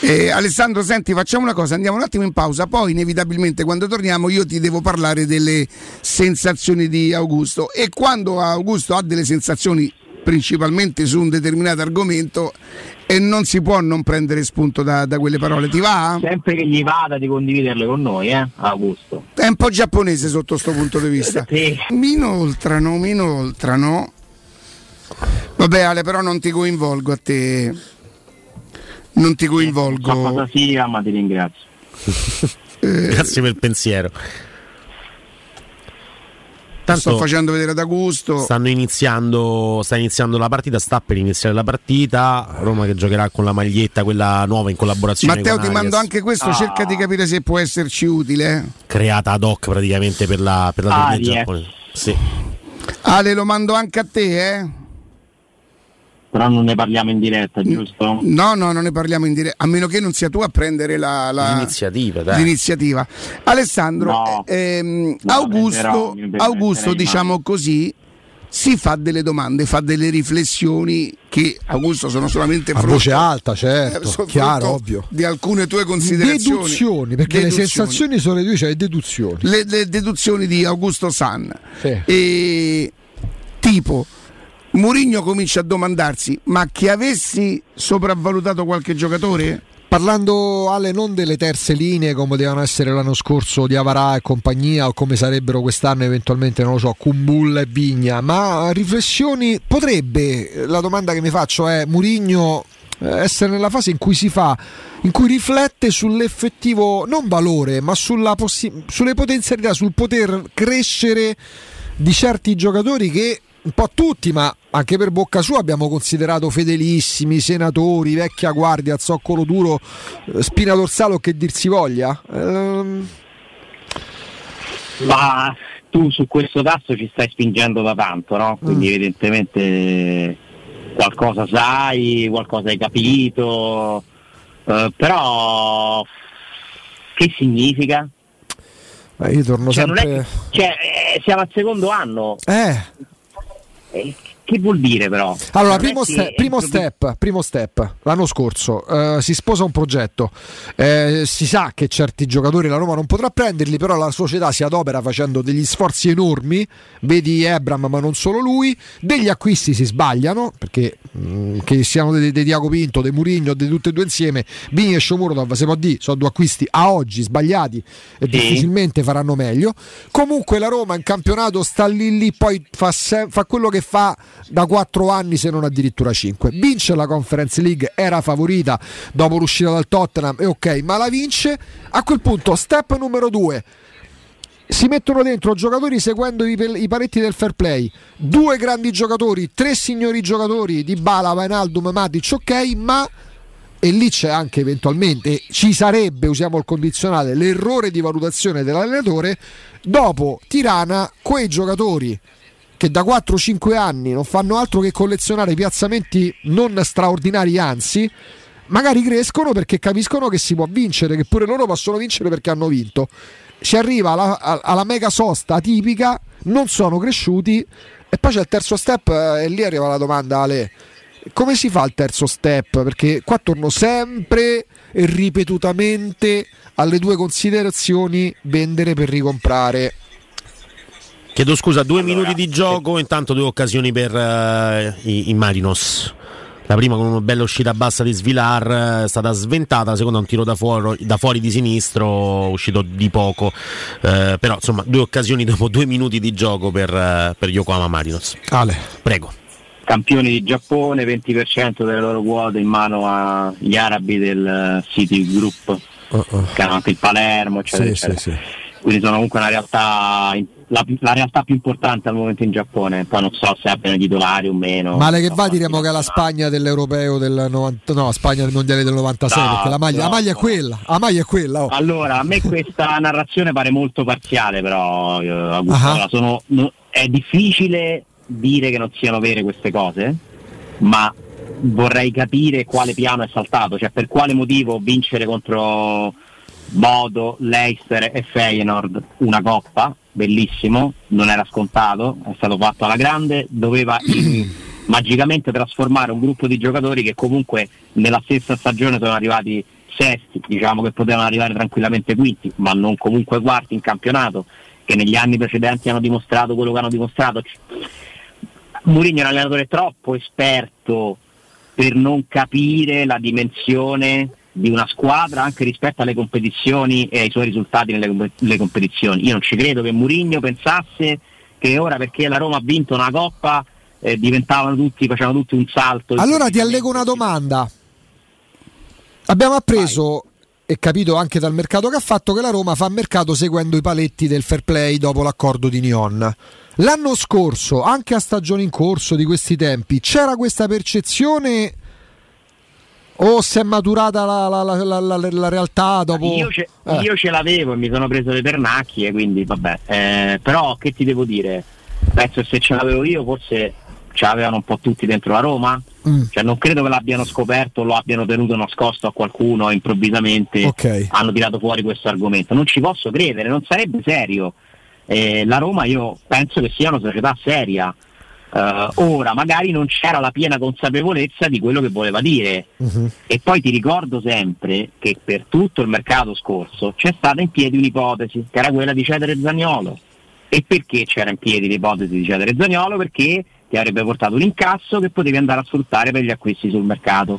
Eh, 0.00 0.30
Alessandro, 0.30 0.82
senti, 0.82 1.12
facciamo 1.12 1.42
una 1.44 1.54
cosa, 1.54 1.74
andiamo 1.74 1.96
un 1.96 2.04
attimo 2.04 2.22
in 2.22 2.32
pausa, 2.32 2.66
poi 2.66 2.92
inevitabilmente 2.92 3.64
quando 3.64 3.88
torniamo 3.88 4.28
io 4.28 4.46
ti 4.46 4.60
devo 4.60 4.80
parlare 4.80 5.26
delle 5.26 5.66
sensazioni 6.00 6.88
di 6.88 7.12
Augusto 7.12 7.72
e 7.72 7.88
quando 7.88 8.40
Augusto 8.40 8.94
ha 8.94 9.02
delle 9.02 9.24
sensazioni 9.24 9.92
principalmente 10.22 11.06
su 11.06 11.20
un 11.20 11.30
determinato 11.30 11.80
argomento 11.80 12.52
e 13.06 13.18
non 13.18 13.44
si 13.44 13.62
può 13.62 13.80
non 13.80 14.02
prendere 14.02 14.44
spunto 14.44 14.82
da, 14.82 15.06
da 15.06 15.18
quelle 15.18 15.38
parole, 15.38 15.68
ti 15.68 15.80
va? 15.80 16.18
sempre 16.20 16.54
che 16.54 16.66
gli 16.66 16.82
vada 16.84 17.18
di 17.18 17.26
condividerle 17.26 17.86
con 17.86 18.02
noi 18.02 18.28
eh 18.28 18.46
Augusto 18.56 19.24
È 19.34 19.46
un 19.46 19.56
po' 19.56 19.70
giapponese 19.70 20.28
sotto 20.28 20.54
questo 20.54 20.72
punto 20.72 21.00
di 21.00 21.08
vista. 21.08 21.44
Sì. 21.48 21.76
Mi 21.90 22.12
inoltrano, 22.12 22.96
mi 22.98 23.10
inoltrano. 23.10 24.12
Vabbè 25.56 25.80
Ale, 25.80 26.02
però 26.02 26.20
non 26.20 26.38
ti 26.38 26.50
coinvolgo 26.50 27.12
a 27.12 27.18
te. 27.20 27.74
Non 29.20 29.34
ti 29.34 29.44
so 29.46 29.50
cosa 29.52 29.62
coinvolgo. 29.72 30.46
sia 30.52 30.86
ma 30.86 31.02
ti 31.02 31.10
ringrazio 31.10 31.66
Grazie 32.80 33.42
per 33.42 33.50
il 33.50 33.58
pensiero. 33.58 34.10
Tanto 36.84 37.00
Sto 37.10 37.18
facendo 37.18 37.52
vedere 37.52 37.72
ad 37.72 37.78
Augusto. 37.80 38.38
stanno 38.38 38.68
iniziando, 38.68 39.82
sta 39.84 39.96
iniziando 39.98 40.38
la 40.38 40.48
partita, 40.48 40.78
sta 40.78 41.02
per 41.04 41.18
iniziare 41.18 41.54
la 41.54 41.62
partita. 41.64 42.48
Roma 42.60 42.86
che 42.86 42.94
giocherà 42.94 43.28
con 43.28 43.44
la 43.44 43.52
maglietta, 43.52 44.04
quella 44.04 44.46
nuova 44.46 44.70
in 44.70 44.76
collaborazione 44.76 45.34
Matteo, 45.34 45.52
con 45.56 45.60
ti 45.64 45.66
Arias, 45.68 45.82
mando 45.82 45.96
anche 45.98 46.22
questo, 46.22 46.46
Ah. 46.48 46.54
cerca 46.54 46.84
di 46.86 46.96
capire 46.96 47.26
se 47.26 47.42
può 47.42 47.58
esserci 47.58 48.06
utile. 48.06 48.56
eh. 48.56 48.82
creata 48.86 49.32
ad 49.32 49.42
hoc 49.42 49.68
praticamente 49.68 50.26
per 50.26 50.40
la, 50.40 50.72
per 50.74 50.84
la 50.84 51.08
Arias. 51.08 51.34
giapponese. 51.34 51.66
Sì. 51.92 52.16
Ale, 53.02 53.34
lo 53.34 53.44
mando 53.44 53.74
anche 53.74 53.98
a 53.98 54.06
te, 54.10 54.54
eh? 54.56 54.70
Però 56.30 56.48
non 56.48 56.64
ne 56.64 56.74
parliamo 56.74 57.10
in 57.10 57.18
diretta 57.20 57.62
giusto? 57.62 58.18
No, 58.22 58.54
no, 58.54 58.72
non 58.72 58.82
ne 58.82 58.92
parliamo 58.92 59.26
in 59.26 59.34
diretta, 59.34 59.56
a 59.64 59.66
meno 59.66 59.86
che 59.86 60.00
non 60.00 60.12
sia 60.12 60.28
tu 60.28 60.40
a 60.40 60.48
prendere 60.48 60.96
la, 60.96 61.30
la- 61.32 61.54
L'iniziativa, 61.54 62.22
dai. 62.22 62.42
l'iniziativa. 62.42 63.06
Alessandro, 63.44 64.10
No. 64.10 64.44
ehm, 64.46 65.16
No, 65.22 65.32
Augusto, 65.32 66.12
permetterei 66.14 66.46
Augusto 66.46 66.86
mai. 66.88 66.96
diciamo 66.96 67.40
così, 67.42 67.94
si 68.50 68.76
fa 68.78 68.96
delle 68.96 69.22
domande, 69.22 69.66
fa 69.66 69.80
delle 69.80 70.08
riflessioni 70.08 71.14
che 71.28 71.58
Augusto 71.66 72.08
sono 72.08 72.28
solamente 72.28 72.72
A 72.72 72.80
voce 72.80 73.12
alta, 73.12 73.52
eh, 73.52 73.56
certo, 73.56 74.08
sono 74.08 74.26
chiaro, 74.26 74.68
ovvio. 74.74 75.04
di 75.10 75.22
alcune 75.24 75.66
tue 75.66 75.84
considerazioni. 75.84 76.56
Deduzioni, 76.62 77.14
perché 77.16 77.36
le 77.38 77.42
Deduzioni. 77.44 77.68
sensazioni 77.68 78.18
sono 78.18 78.34
le 78.36 78.44
due, 78.44 78.56
cioè 78.56 78.68
le 78.70 78.76
deduzioni. 78.76 79.36
le, 79.40 79.64
le 79.64 79.86
deduzioni 79.88 80.46
di 80.46 80.64
Augusto 80.64 81.10
San. 81.10 81.52
Sì. 81.80 82.00
E 82.06 82.92
tipo 83.60 84.06
Mourinho 84.72 85.22
comincia 85.22 85.60
a 85.60 85.62
domandarsi: 85.62 86.38
ma 86.44 86.68
che 86.70 86.90
avessi 86.90 87.60
sopravvalutato 87.74 88.64
qualche 88.64 88.94
giocatore? 88.94 89.62
Parlando 89.88 90.68
Ale 90.68 90.92
non 90.92 91.14
delle 91.14 91.38
terze 91.38 91.72
linee 91.72 92.12
come 92.12 92.28
potevano 92.28 92.60
essere 92.60 92.92
l'anno 92.92 93.14
scorso 93.14 93.66
di 93.66 93.74
Avarà 93.74 94.16
e 94.16 94.20
compagnia 94.20 94.86
o 94.86 94.92
come 94.92 95.16
sarebbero 95.16 95.62
quest'anno 95.62 96.04
eventualmente 96.04 96.62
non 96.62 96.72
lo 96.72 96.78
so 96.78 96.94
Kumbulla 96.96 97.62
e 97.62 97.66
Vigna 97.66 98.20
ma 98.20 98.70
riflessioni 98.70 99.58
potrebbe 99.66 100.66
la 100.66 100.80
domanda 100.80 101.14
che 101.14 101.22
mi 101.22 101.30
faccio 101.30 101.68
è 101.68 101.86
Murigno 101.86 102.66
essere 102.98 103.50
nella 103.50 103.70
fase 103.70 103.90
in 103.90 103.96
cui 103.96 104.14
si 104.14 104.28
fa 104.28 104.58
in 105.02 105.10
cui 105.10 105.26
riflette 105.26 105.90
sull'effettivo 105.90 107.06
non 107.06 107.26
valore 107.26 107.80
ma 107.80 107.94
possi- 108.36 108.84
sulle 108.88 109.14
potenzialità 109.14 109.72
sul 109.72 109.94
poter 109.94 110.50
crescere 110.52 111.34
di 111.96 112.12
certi 112.12 112.54
giocatori 112.56 113.10
che 113.10 113.40
un 113.68 113.74
po' 113.74 113.90
tutti, 113.92 114.32
ma 114.32 114.54
anche 114.70 114.96
per 114.96 115.10
bocca 115.10 115.42
sua 115.42 115.58
abbiamo 115.58 115.90
considerato 115.90 116.48
fedelissimi, 116.48 117.38
senatori, 117.38 118.14
vecchia 118.14 118.50
guardia, 118.50 118.96
zoccolo 118.96 119.44
duro, 119.44 119.78
eh, 120.34 120.42
spina 120.42 120.74
dorsale 120.74 121.14
o 121.14 121.18
che 121.18 121.36
dir 121.36 121.52
si 121.52 121.68
voglia. 121.68 122.18
Ehm, 122.32 123.06
ma 125.04 125.54
tu 125.90 126.10
su 126.10 126.26
questo 126.26 126.62
tasto 126.62 126.96
ci 126.96 127.08
stai 127.12 127.28
spingendo 127.30 127.82
da 127.82 127.94
tanto 127.94 128.36
no? 128.36 128.58
quindi 128.60 128.86
Mm. 128.88 128.92
evidentemente 128.92 130.36
qualcosa 130.96 131.46
sai 131.46 132.26
qualcosa 132.30 132.68
hai 132.68 132.76
capito 132.78 134.02
eh, 134.64 134.92
però 134.96 136.02
che 137.14 137.32
significa? 137.38 138.06
eh, 139.22 139.30
io 139.32 139.44
torno 139.44 139.70
Cioè, 139.70 139.84
sempre. 139.84 140.26
che- 140.50 140.58
cioè, 140.58 140.66
eh, 141.14 141.20
siamo 141.24 141.42
al 141.42 141.48
secondo 141.54 141.90
anno 141.90 142.36
Eh, 142.44 142.76
Eh, 143.92 144.14
che 144.50 144.58
vuol 144.60 144.78
dire 144.80 145.10
però? 145.10 145.36
Allora, 145.52 145.76
primo, 145.76 146.02
è 146.06 146.32
primo, 146.34 146.60
step, 146.62 147.16
primo 147.18 147.42
step, 147.42 147.96
l'anno 148.04 148.24
scorso 148.24 148.86
eh, 148.86 149.20
si 149.20 149.34
sposa 149.34 149.64
un 149.64 149.72
progetto, 149.72 150.30
Eh, 150.74 151.24
si 151.26 151.46
sa 151.46 151.72
che 151.74 151.86
certi 151.88 152.24
giocatori 152.24 152.66
la 152.68 152.76
Roma 152.76 152.94
non 152.94 153.04
potrà 153.04 153.28
prenderli, 153.28 153.76
però 153.76 153.96
la 153.96 154.10
società 154.10 154.50
si 154.50 154.62
adopera 154.64 155.02
facendo 155.02 155.42
degli 155.42 155.66
sforzi 155.66 156.08
enormi, 156.08 156.66
vedi 157.00 157.44
Ebram 157.44 157.86
ma 157.90 158.00
non 158.00 158.14
solo 158.14 158.38
lui, 158.40 158.74
degli 159.00 159.28
acquisti 159.28 159.74
si 159.74 159.84
sbagliano, 159.84 160.50
perché 160.58 160.96
mh, 161.12 161.58
che 161.64 161.82
siano 161.84 162.12
dei, 162.12 162.32
dei 162.32 162.44
Diaco 162.44 162.68
Pinto, 162.70 163.02
dei 163.02 163.12
Murigno, 163.12 163.52
di 163.52 163.68
tutte 163.68 163.90
e 163.90 163.92
due 163.92 164.04
insieme, 164.04 164.46
Bini 164.70 164.94
e 164.94 165.00
Shomurodov, 165.00 165.52
si 165.52 165.64
può 165.64 165.74
dire, 165.74 165.98
sono 166.00 166.16
due 166.16 166.28
acquisti 166.28 166.66
a 166.70 166.90
oggi 166.90 167.20
sbagliati 167.20 167.76
e 167.76 167.84
Sì. 168.20 168.26
difficilmente 168.28 169.02
faranno 169.02 169.34
meglio. 169.34 169.74
Comunque 170.10 170.58
la 170.58 170.68
Roma 170.68 170.94
in 170.94 171.02
campionato 171.02 171.62
sta 171.62 171.86
lì 171.86 172.16
lì, 172.18 172.32
poi 172.32 172.64
fa, 172.70 172.90
se- 172.92 173.26
fa 173.28 173.44
quello 173.44 173.68
che 173.68 173.80
fa 173.82 174.16
da 174.48 174.66
4 174.66 175.08
anni 175.10 175.36
se 175.36 175.50
non 175.50 175.64
addirittura 175.64 176.12
5. 176.12 176.50
Vince 176.50 176.94
la 176.94 177.06
Conference 177.06 177.60
League, 177.60 177.92
era 177.94 178.20
favorita 178.20 178.78
dopo 179.12 179.38
l'uscita 179.38 179.70
dal 179.70 179.88
Tottenham 179.88 180.36
e 180.38 180.46
ok, 180.46 180.80
ma 180.82 180.96
la 180.96 181.08
vince. 181.08 181.58
A 181.90 182.02
quel 182.02 182.20
punto, 182.20 182.54
step 182.54 182.96
numero 182.96 183.28
2. 183.30 183.64
Si 184.66 184.86
mettono 184.86 185.22
dentro 185.22 185.54
giocatori 185.54 185.98
seguendo 185.98 186.44
i, 186.44 186.54
pel- 186.54 186.76
i 186.76 186.88
paretti 186.88 187.20
del 187.20 187.32
fair 187.32 187.52
play. 187.52 187.90
Due 188.16 188.56
grandi 188.58 188.90
giocatori, 188.90 189.50
tre 189.54 189.74
signori 189.74 190.20
giocatori 190.20 190.84
di 190.84 190.94
Bala, 190.94 191.32
Vainaldum, 191.32 191.88
Matic, 191.90 192.32
ok, 192.32 192.74
ma 192.76 193.08
e 193.80 193.90
lì 193.90 194.10
c'è 194.10 194.28
anche 194.28 194.60
eventualmente 194.60 195.40
ci 195.50 195.72
sarebbe, 195.72 196.26
usiamo 196.26 196.58
il 196.58 196.64
condizionale, 196.64 197.34
l'errore 197.34 197.90
di 197.90 198.00
valutazione 198.00 198.64
dell'allenatore. 198.64 199.38
Dopo 199.82 200.40
Tirana, 200.48 201.10
quei 201.22 201.48
giocatori 201.48 202.18
che 202.78 202.90
da 202.90 203.02
4-5 203.02 203.76
anni 203.76 204.12
non 204.12 204.24
fanno 204.24 204.56
altro 204.56 204.80
che 204.80 204.92
collezionare 204.92 205.54
piazzamenti 205.54 206.34
non 206.44 206.80
straordinari, 206.82 207.58
anzi, 207.58 208.10
magari 208.68 209.02
crescono 209.02 209.52
perché 209.52 209.78
capiscono 209.78 210.28
che 210.28 210.38
si 210.38 210.54
può 210.54 210.66
vincere, 210.70 211.16
che 211.16 211.24
pure 211.26 211.44
loro 211.44 211.66
possono 211.66 211.98
vincere 211.98 212.30
perché 212.30 212.50
hanno 212.50 212.68
vinto. 212.68 213.08
Si 213.60 213.76
arriva 213.76 214.12
alla, 214.12 214.62
alla 214.62 214.84
mega 214.84 215.10
sosta 215.10 215.60
tipica, 215.60 216.18
non 216.44 216.68
sono 216.68 216.98
cresciuti 216.98 217.66
e 218.08 218.16
poi 218.16 218.32
c'è 218.32 218.40
il 218.40 218.48
terzo 218.48 218.76
step 218.76 219.08
eh, 219.08 219.42
e 219.42 219.48
lì 219.48 219.64
arriva 219.64 219.88
la 219.88 219.98
domanda 219.98 220.40
Ale. 220.40 220.70
Come 221.32 221.56
si 221.56 221.68
fa 221.68 221.84
il 221.84 221.94
terzo 221.94 222.26
step? 222.26 222.82
Perché 222.84 223.22
qua 223.24 223.38
torno 223.38 223.68
sempre 223.68 224.66
e 224.92 225.04
ripetutamente 225.04 226.46
alle 226.74 226.98
due 227.00 227.16
considerazioni 227.16 228.32
vendere 228.42 228.94
per 228.94 229.08
ricomprare. 229.08 229.94
Chiedo 231.38 231.54
scusa, 231.54 231.84
due 231.84 232.02
minuti 232.02 232.34
di 232.34 232.48
gioco, 232.48 232.98
intanto 232.98 233.32
due 233.32 233.44
occasioni 233.44 233.92
per 233.92 234.12
eh, 234.12 234.92
i, 235.02 235.30
i 235.30 235.34
Marinos. 235.34 236.12
La 236.66 236.74
prima 236.74 236.96
con 236.96 237.06
una 237.06 237.20
bella 237.20 237.44
uscita 237.44 237.72
bassa 237.74 238.02
di 238.02 238.12
Svilar, 238.12 238.68
eh, 238.68 239.04
è 239.04 239.08
stata 239.08 239.30
sventata, 239.30 239.92
la 239.92 239.96
seconda 239.96 240.18
un 240.18 240.26
tiro 240.26 240.42
da 240.42 240.56
fuori, 240.56 241.06
da 241.06 241.16
fuori 241.16 241.38
di 241.38 241.52
sinistro, 241.52 242.48
uscito 242.48 242.82
di 242.82 243.08
poco. 243.08 243.52
Eh, 244.00 244.36
però 244.40 244.54
insomma, 244.54 244.82
due 244.84 245.02
occasioni 245.02 245.44
dopo 245.44 245.68
due 245.68 245.86
minuti 245.86 246.18
di 246.18 246.34
gioco 246.34 246.72
per, 246.72 246.92
eh, 246.92 247.36
per 247.38 247.50
Yokohama 247.50 247.86
Marinos. 247.86 248.34
Ale. 248.48 248.76
Prego. 249.00 249.32
campioni 249.84 250.30
di 250.30 250.42
Giappone, 250.42 251.04
20% 251.04 251.84
delle 251.84 252.00
loro 252.00 252.20
quote 252.20 252.58
in 252.58 252.66
mano 252.66 253.06
agli 253.06 253.76
arabi 253.76 254.18
del 254.18 254.82
City 254.88 255.24
Group, 255.24 255.78
che 256.52 256.62
hanno 256.62 256.74
anche 256.74 256.90
il 256.90 256.96
Palermo, 256.98 257.60
eccetera, 257.60 257.90
Sì, 257.90 257.94
sì, 257.94 258.06
eccetera. 258.06 258.36
sì. 258.36 258.66
Quindi 258.80 259.00
sono 259.00 259.14
comunque 259.14 259.38
una 259.40 259.48
realtà, 259.48 260.32
la, 260.68 260.84
la 261.00 261.12
realtà 261.12 261.42
più 261.42 261.54
importante 261.54 262.08
al 262.08 262.14
momento 262.14 262.42
in 262.44 262.50
Giappone. 262.52 263.04
Poi 263.06 263.20
non 263.20 263.30
so 263.32 263.56
se 263.60 263.68
abbiano 263.68 263.96
i 263.96 263.98
titolari 263.98 264.48
o 264.48 264.52
meno. 264.54 264.96
Male 264.96 265.20
che 265.20 265.28
No, 265.28 265.34
va 265.34 265.48
diremo 265.48 265.80
che 265.80 265.88
è 265.88 265.92
la. 265.92 266.02
Spagna 266.02 266.48
dell'europeo 266.48 267.18
del 267.18 267.46
90, 267.50 267.92
no, 267.92 268.12
Spagna 268.12 268.44
del 268.44 268.52
mondiale 268.52 268.84
del 268.84 268.94
96, 268.94 269.42
No, 269.42 269.52
perché 269.54 269.68
la 269.68 269.78
maglia, 269.78 269.98
la 269.98 270.04
no, 270.04 270.10
maglia 270.10 270.30
è 270.30 270.34
quella, 270.34 270.78
la 270.86 270.98
maglia 270.98 271.20
è 271.20 271.24
quella. 271.24 271.64
oh. 271.64 271.68
Allora, 271.68 272.18
a 272.18 272.22
me 272.22 272.40
questa 272.42 272.96
narrazione 272.98 273.52
pare 273.52 273.70
molto 273.70 274.04
parziale, 274.04 274.62
però 274.62 275.20
eh, 275.22 275.28
Augusto. 275.28 275.86
Ah. 275.86 275.90
Allora, 275.90 276.08
sono- 276.08 276.42
no- 276.46 276.72
è 276.90 277.06
difficile 277.06 278.04
dire 278.26 278.70
che 278.70 278.78
non 278.78 278.90
siano 278.94 279.18
vere 279.20 279.42
queste 279.42 279.70
cose, 279.70 280.14
ma 280.78 281.12
vorrei 281.60 282.10
capire 282.12 282.64
quale 282.64 282.94
piano 282.94 283.22
è 283.24 283.28
saltato, 283.32 283.78
cioè 283.78 283.90
per 283.90 284.06
quale 284.06 284.32
motivo 284.34 284.78
vincere 284.80 285.24
contro 285.24 286.14
Bodo, 286.70 287.36
Leicester 287.40 288.10
e 288.12 288.22
Feyenoord 288.22 289.02
una 289.18 289.40
coppa, 289.40 289.94
bellissimo, 290.12 290.92
non 291.08 291.30
era 291.30 291.44
scontato, 291.48 292.18
è 292.24 292.34
stato 292.36 292.58
fatto 292.58 292.84
alla 292.84 292.96
grande, 292.96 293.46
doveva 293.48 293.98
magicamente 294.86 295.50
trasformare 295.50 296.12
un 296.12 296.20
gruppo 296.20 296.46
di 296.46 296.58
giocatori 296.58 297.02
che 297.02 297.14
comunque 297.14 297.68
nella 297.92 298.20
stessa 298.22 298.56
stagione 298.56 298.98
sono 298.98 299.12
arrivati 299.12 299.64
sesti, 299.96 300.40
diciamo 300.46 300.82
che 300.82 300.92
potevano 300.92 301.26
arrivare 301.26 301.54
tranquillamente 301.54 302.14
quinti, 302.14 302.52
ma 302.56 302.72
non 302.72 302.96
comunque 302.96 303.40
quarti 303.40 303.74
in 303.74 303.80
campionato, 303.80 304.44
che 304.84 304.94
negli 304.94 305.16
anni 305.16 305.38
precedenti 305.38 305.88
hanno 305.88 306.00
dimostrato 306.00 306.54
quello 306.54 306.72
che 306.72 306.78
hanno 306.78 306.88
dimostrato. 306.88 307.42
Mourinho 308.84 309.18
è 309.18 309.22
un 309.22 309.28
allenatore 309.28 309.66
troppo 309.66 310.14
esperto 310.14 311.16
per 311.74 311.94
non 311.94 312.26
capire 312.28 313.04
la 313.04 313.18
dimensione 313.18 314.30
di 314.58 314.70
una 314.70 314.86
squadra 314.86 315.42
anche 315.42 315.64
rispetto 315.64 316.02
alle 316.02 316.14
competizioni 316.14 317.06
e 317.08 317.20
ai 317.20 317.30
suoi 317.30 317.46
risultati 317.46 317.92
nelle 317.92 318.08
com- 318.08 318.30
le 318.36 318.56
competizioni. 318.56 319.24
Io 319.24 319.32
non 319.32 319.42
ci 319.42 319.56
credo 319.56 319.82
che 319.82 319.92
Mourinho 319.92 320.40
pensasse 320.40 321.20
che 321.58 321.78
ora 321.78 321.96
perché 321.96 322.28
la 322.28 322.36
Roma 322.36 322.56
ha 322.56 322.62
vinto 322.62 322.94
una 322.94 323.10
coppa 323.10 323.64
eh, 324.00 324.16
diventavano 324.16 324.76
tutti, 324.76 325.06
facevano 325.06 325.38
tutti 325.40 325.54
un 325.54 325.66
salto. 325.68 326.14
Allora 326.14 326.48
ti 326.48 326.60
allego 326.60 326.88
una 326.88 327.04
domanda. 327.04 327.68
Abbiamo 329.26 329.54
appreso 329.54 330.24
e 330.64 330.78
capito 330.78 331.16
anche 331.16 331.38
dal 331.38 331.52
mercato 331.52 331.88
che 331.88 331.96
ha 331.96 332.00
fatto 332.00 332.32
che 332.32 332.40
la 332.40 332.50
Roma 332.50 332.74
fa 332.74 332.88
mercato 332.88 333.34
seguendo 333.34 333.76
i 333.76 333.80
paletti 333.80 334.26
del 334.26 334.42
fair 334.42 334.62
play 334.62 334.98
dopo 334.98 335.22
l'accordo 335.22 335.68
di 335.68 335.80
Nyon. 335.80 336.34
L'anno 336.76 337.14
scorso, 337.14 337.82
anche 337.82 338.14
a 338.14 338.20
stagione 338.20 338.62
in 338.62 338.70
corso 338.70 339.16
di 339.16 339.24
questi 339.24 339.56
tempi, 339.56 340.00
c'era 340.00 340.36
questa 340.36 340.68
percezione 340.68 341.72
o 343.20 343.40
si 343.42 343.58
è 343.58 343.62
maturata 343.62 344.24
la, 344.24 344.48
la- 344.48 344.62
la- 344.62 345.00
la- 345.00 345.48
realtà 345.48 346.04
dopo... 346.04 346.24
Io 346.34 346.50
ce, 346.50 346.68
Eh. 346.84 347.00
io 347.00 347.16
ce 347.16 347.30
l'avevo 347.30 347.72
e 347.72 347.76
mi 347.76 347.90
sono 347.92 348.06
preso 348.08 348.30
le 348.30 348.42
pernacchie, 348.42 349.10
quindi 349.12 349.44
vabbè. 349.44 349.78
Eh, 349.86 350.40
però 350.42 350.76
che 350.76 350.92
ti 350.92 351.04
devo 351.04 351.24
dire? 351.24 351.62
Penso 352.14 352.44
se 352.44 352.58
ce 352.60 352.74
l'avevo 352.74 353.04
io 353.04 353.24
forse 353.24 353.74
ce 354.12 354.24
l'avevano 354.24 354.56
un 354.56 354.62
po' 354.62 354.78
tutti 354.80 355.04
dentro 355.06 355.32
la 355.32 355.40
Roma. 355.40 355.80
Mm. 356.08 356.22
Cioè 356.30 356.42
non 356.44 356.58
credo 356.58 356.82
che 356.82 356.88
l'abbiano 356.88 357.24
scoperto, 357.24 357.82
lo 357.82 357.94
abbiano 357.94 358.24
tenuto 358.24 358.54
nascosto 358.56 359.08
a 359.08 359.12
qualcuno 359.12 359.70
improvvisamente 359.70 360.64
Ok. 360.64 361.06
hanno 361.10 361.32
tirato 361.32 361.58
fuori 361.58 361.82
questo 361.82 362.08
argomento. 362.08 362.54
Non 362.54 362.66
ci 362.66 362.80
posso 362.80 363.10
credere, 363.10 363.48
non 363.48 363.62
sarebbe 363.66 364.00
serio. 364.04 364.54
Eh, 365.06 365.44
la 365.44 365.58
Roma 365.58 365.84
io 365.86 366.16
penso 366.26 366.60
che 366.60 366.70
sia 366.74 366.90
una 366.90 367.00
società 367.00 367.36
seria. 367.42 367.92
Eh, 368.50 368.88
ora 368.94 369.34
magari 369.34 369.70
non 369.70 369.86
c'era 369.86 370.20
la 370.20 370.30
piena 370.30 370.58
consapevolezza 370.58 371.48
di 371.48 371.60
quello 371.60 371.80
che 371.80 371.88
voleva 371.88 372.20
dire. 372.20 372.66
Mhm. 372.76 373.10
E 373.26 373.40
poi 373.42 373.60
ti 373.60 373.70
ricordo 373.70 374.20
sempre 374.20 374.90
che 374.98 375.16
per 375.22 375.44
tutto 375.48 375.82
il 375.82 375.88
mercato 375.88 376.34
scorso 376.34 376.94
c'è 376.96 377.14
stata 377.16 377.40
in 377.40 377.50
piedi 377.50 377.76
un'ipotesi, 377.76 378.46
che 378.50 378.58
era 378.58 378.72
quella 378.72 378.92
di 378.92 379.04
cedere 379.04 379.38
Zagnolo. 379.38 379.98
E 380.48 380.64
perché 380.66 381.04
c'era 381.04 381.28
in 381.28 381.36
piedi 381.36 381.68
l'ipotesi 381.68 382.14
di 382.14 382.24
cedere 382.24 382.54
Zagnolo? 382.58 382.96
Perché 382.96 383.44
ti 383.68 383.76
avrebbe 383.76 384.02
portato 384.02 384.34
un 384.34 384.42
incasso 384.42 384.98
che 384.98 385.10
potevi 385.10 385.36
andare 385.36 385.60
a 385.60 385.64
sfruttare 385.64 386.10
per 386.10 386.22
gli 386.22 386.30
acquisti 386.30 386.70
sul 386.70 386.84
mercato. 386.84 387.38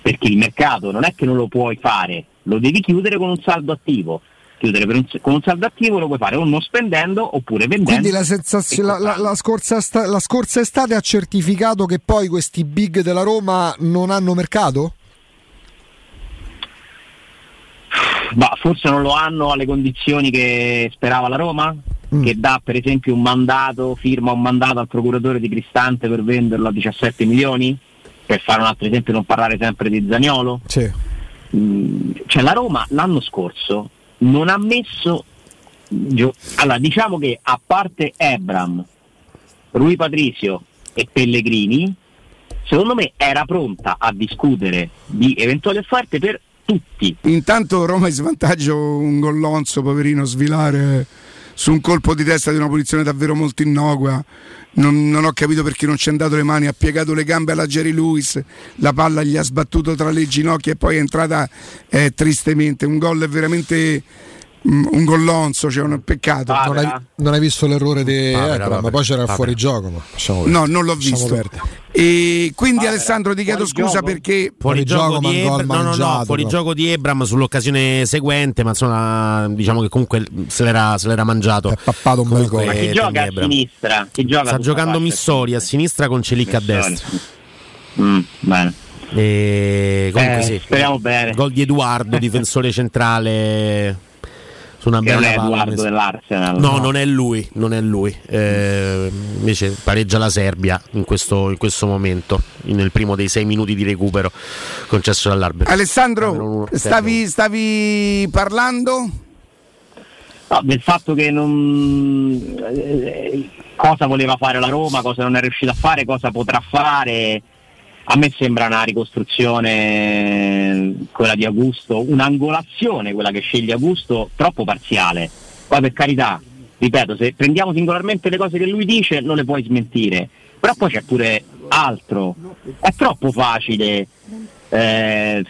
Perché 0.00 0.28
il 0.28 0.38
mercato 0.38 0.92
non 0.92 1.04
è 1.04 1.12
che 1.14 1.26
non 1.26 1.36
lo 1.36 1.48
puoi 1.48 1.76
fare, 1.80 2.24
lo 2.44 2.58
devi 2.58 2.80
chiudere 2.80 3.18
con 3.18 3.30
un 3.30 3.40
saldo 3.42 3.72
attivo. 3.72 4.22
Chiudere 4.60 4.84
per 4.84 4.96
un- 4.96 5.06
con 5.22 5.32
un 5.32 5.40
saldo 5.42 5.64
attivo 5.64 5.98
lo 5.98 6.06
puoi 6.06 6.18
fare 6.18 6.36
o 6.36 6.44
non 6.44 6.60
spendendo 6.60 7.34
oppure 7.34 7.66
vendendo. 7.66 7.92
Quindi 7.92 8.10
la, 8.10 8.22
sensazio- 8.22 8.84
la- 8.84 8.98
la- 8.98 9.16
la 9.16 9.34
scorsa 9.34 9.78
esta- 9.78 10.06
la 10.06 10.18
scorsa 10.20 10.60
estate 10.60 10.94
ha 10.94 11.00
certificato 11.00 11.86
che 11.86 11.98
poi 11.98 12.28
questi 12.28 12.62
big 12.64 13.00
della 13.00 13.22
Roma 13.22 13.74
non 13.78 14.10
hanno 14.10 14.34
mercato? 14.34 14.92
Ma 18.34 18.52
forse 18.60 18.88
non 18.88 19.02
lo 19.02 19.12
hanno 19.12 19.50
alle 19.50 19.64
condizioni 19.66 20.30
che 20.30 20.90
sperava 20.92 21.28
la 21.28 21.36
Roma? 21.36 21.74
Mm. 22.14 22.22
Che 22.22 22.34
dà 22.38 22.60
per 22.62 22.76
esempio 22.76 23.14
un 23.14 23.22
mandato, 23.22 23.94
firma 23.94 24.32
un 24.32 24.40
mandato 24.42 24.78
al 24.78 24.88
procuratore 24.88 25.40
di 25.40 25.48
Cristante 25.48 26.06
per 26.08 26.22
venderlo 26.22 26.68
a 26.68 26.72
17 26.72 27.24
milioni? 27.24 27.76
Per 28.26 28.40
fare 28.42 28.60
un 28.60 28.66
altro 28.66 28.86
esempio, 28.86 29.12
non 29.14 29.24
parlare 29.24 29.56
sempre 29.58 29.88
di 29.88 30.06
Zagnolo? 30.08 30.60
Sì. 30.66 30.88
Mm, 31.56 32.10
cioè 32.26 32.42
la 32.42 32.52
Roma 32.52 32.84
l'anno 32.90 33.20
scorso 33.20 33.90
non 34.20 34.48
ha 34.48 34.58
messo 34.58 35.24
allora 36.56 36.78
diciamo 36.78 37.18
che 37.18 37.38
a 37.42 37.60
parte 37.64 38.12
Ebram 38.16 38.84
Rui 39.72 39.96
Patricio 39.96 40.62
e 40.94 41.08
Pellegrini 41.10 41.92
secondo 42.64 42.94
me 42.94 43.12
era 43.16 43.44
pronta 43.44 43.96
a 43.98 44.12
discutere 44.12 44.90
di 45.06 45.34
eventuali 45.36 45.78
offerte 45.78 46.18
per 46.18 46.40
tutti 46.64 47.16
Intanto 47.22 47.84
Roma 47.84 48.06
in 48.06 48.12
svantaggio 48.12 48.76
un 48.76 49.18
gollonzo, 49.18 49.82
poverino 49.82 50.24
Svilare. 50.24 51.06
Su 51.54 51.72
un 51.72 51.80
colpo 51.80 52.14
di 52.14 52.24
testa 52.24 52.50
di 52.50 52.56
una 52.56 52.68
posizione 52.68 53.02
davvero 53.02 53.34
molto 53.34 53.62
innocua. 53.62 54.22
Non, 54.72 55.10
non, 55.10 55.24
ho 55.24 55.32
capito 55.32 55.62
perché 55.62 55.86
non 55.86 55.96
ci 55.96 56.08
è 56.08 56.12
andato 56.12 56.36
le 56.36 56.42
mani, 56.42 56.66
ha 56.66 56.74
piegato 56.76 57.12
le 57.12 57.24
gambe 57.24 57.52
alla 57.52 57.66
Jerry 57.66 57.92
Lewis, 57.92 58.40
la 58.76 58.92
palla 58.92 59.22
gli 59.22 59.36
ha 59.36 59.42
sbattuto 59.42 59.94
tra 59.94 60.10
le 60.10 60.26
ginocchia 60.28 60.72
e 60.72 60.76
poi 60.76 60.96
è 60.96 60.98
entrata 61.00 61.48
eh, 61.88 62.12
tristemente. 62.14 62.86
Un 62.86 62.98
gol 62.98 63.28
veramente 63.28 64.02
un 64.62 65.04
gollonzo, 65.04 65.70
cioè 65.70 65.84
un 65.84 66.02
peccato. 66.02 66.52
Non 66.52 66.76
hai, 66.76 66.88
non 67.16 67.32
hai, 67.32 67.40
visto 67.40 67.66
l'errore 67.66 68.04
di 68.04 68.32
Ebra, 68.32 68.80
ma 68.80 68.90
poi 68.90 69.02
c'era 69.02 69.22
il 69.22 69.28
fuorigioco. 69.28 69.90
Ma 69.90 70.02
no, 70.44 70.66
non 70.66 70.84
l'ho 70.84 70.94
visto. 70.96 71.40
E 71.92 72.52
quindi 72.54 72.84
Vabbè, 72.84 72.88
Alessandro 72.90 73.34
ti 73.34 73.42
chiedo 73.42 73.66
scusa 73.66 73.94
gioco. 73.94 74.04
perché 74.04 74.52
fuori 74.56 74.84
gioco 74.84 75.18
di 75.18 75.40
Ebram, 75.40 75.66
no, 75.66 75.82
no, 75.82 75.96
no, 75.96 76.22
fuori 76.24 76.46
gioco 76.46 76.72
di 76.72 76.88
Ebram 76.88 77.24
sull'occasione 77.24 78.06
seguente, 78.06 78.62
ma 78.62 78.70
insomma 78.70 79.48
diciamo 79.48 79.80
che 79.80 79.88
comunque 79.88 80.24
se 80.46 80.62
l'era, 80.62 80.96
se 80.98 81.08
l'era 81.08 81.24
mangiato. 81.24 81.70
È 81.70 81.76
pappato 81.82 82.22
un 82.22 82.28
bel 82.28 82.46
gol. 82.46 82.66
Ma 82.66 82.72
chi 82.74 82.92
gioca 82.92 83.22
a 83.22 83.28
sinistra? 83.40 84.08
Chi 84.10 84.24
gioca 84.24 84.46
Sta 84.46 84.58
giocando 84.58 85.00
Missori 85.00 85.54
a 85.54 85.60
sinistra 85.60 86.06
con 86.06 86.22
Celic 86.22 86.54
a 86.54 86.60
destra. 86.60 87.08
Mm, 88.00 88.20
bene. 88.40 88.74
E 89.12 90.10
comunque 90.12 90.38
eh, 90.38 90.42
sì. 90.42 90.60
Speriamo 90.62 90.98
bene. 91.00 91.32
Gol 91.32 91.50
di 91.50 91.62
Edoardo, 91.62 92.18
difensore 92.18 92.70
centrale 92.70 94.08
su 94.80 94.88
una 94.88 95.00
bella 95.00 95.16
non 95.16 95.24
è 95.24 95.34
Edoardo 95.34 95.82
dell'Arsenal. 95.82 96.58
No, 96.58 96.70
no, 96.70 96.78
non 96.78 96.96
è 96.96 97.04
lui, 97.04 97.46
non 97.52 97.74
è 97.74 97.80
lui. 97.82 98.16
Eh, 98.26 99.12
invece 99.38 99.76
pareggia 99.84 100.16
la 100.16 100.30
Serbia 100.30 100.80
in 100.92 101.04
questo, 101.04 101.50
in 101.50 101.58
questo, 101.58 101.86
momento, 101.86 102.40
nel 102.62 102.90
primo 102.90 103.14
dei 103.14 103.28
sei 103.28 103.44
minuti 103.44 103.74
di 103.74 103.84
recupero 103.84 104.32
concesso 104.86 105.28
dall'arbitro. 105.28 105.70
Alessandro, 105.70 106.66
stavi, 106.72 107.26
stavi 107.26 108.26
parlando? 108.32 109.10
No, 110.48 110.60
del 110.62 110.80
fatto 110.80 111.12
che 111.12 111.30
non 111.30 112.56
eh, 112.74 113.48
cosa 113.76 114.06
voleva 114.06 114.36
fare 114.36 114.58
la 114.60 114.68
Roma, 114.68 115.02
cosa 115.02 115.22
non 115.24 115.36
è 115.36 115.40
riuscita 115.40 115.72
a 115.72 115.76
fare, 115.78 116.06
cosa 116.06 116.30
potrà 116.30 116.62
fare 116.66 117.42
a 118.12 118.16
me 118.16 118.32
sembra 118.36 118.66
una 118.66 118.82
ricostruzione 118.82 121.06
quella 121.12 121.36
di 121.36 121.44
Augusto, 121.44 122.00
un'angolazione 122.00 123.12
quella 123.12 123.30
che 123.30 123.38
sceglie 123.38 123.74
Augusto 123.74 124.30
troppo 124.34 124.64
parziale. 124.64 125.30
Poi 125.68 125.80
per 125.80 125.92
carità, 125.92 126.42
ripeto, 126.78 127.14
se 127.14 127.34
prendiamo 127.36 127.72
singolarmente 127.72 128.28
le 128.28 128.36
cose 128.36 128.58
che 128.58 128.66
lui 128.66 128.84
dice 128.84 129.20
non 129.20 129.36
le 129.36 129.44
puoi 129.44 129.62
smentire, 129.62 130.28
però 130.58 130.74
poi 130.76 130.90
c'è 130.90 131.02
pure 131.02 131.44
altro. 131.68 132.34
È 132.80 132.92
troppo 132.96 133.30
facile. 133.30 134.08
Eh, 134.72 135.44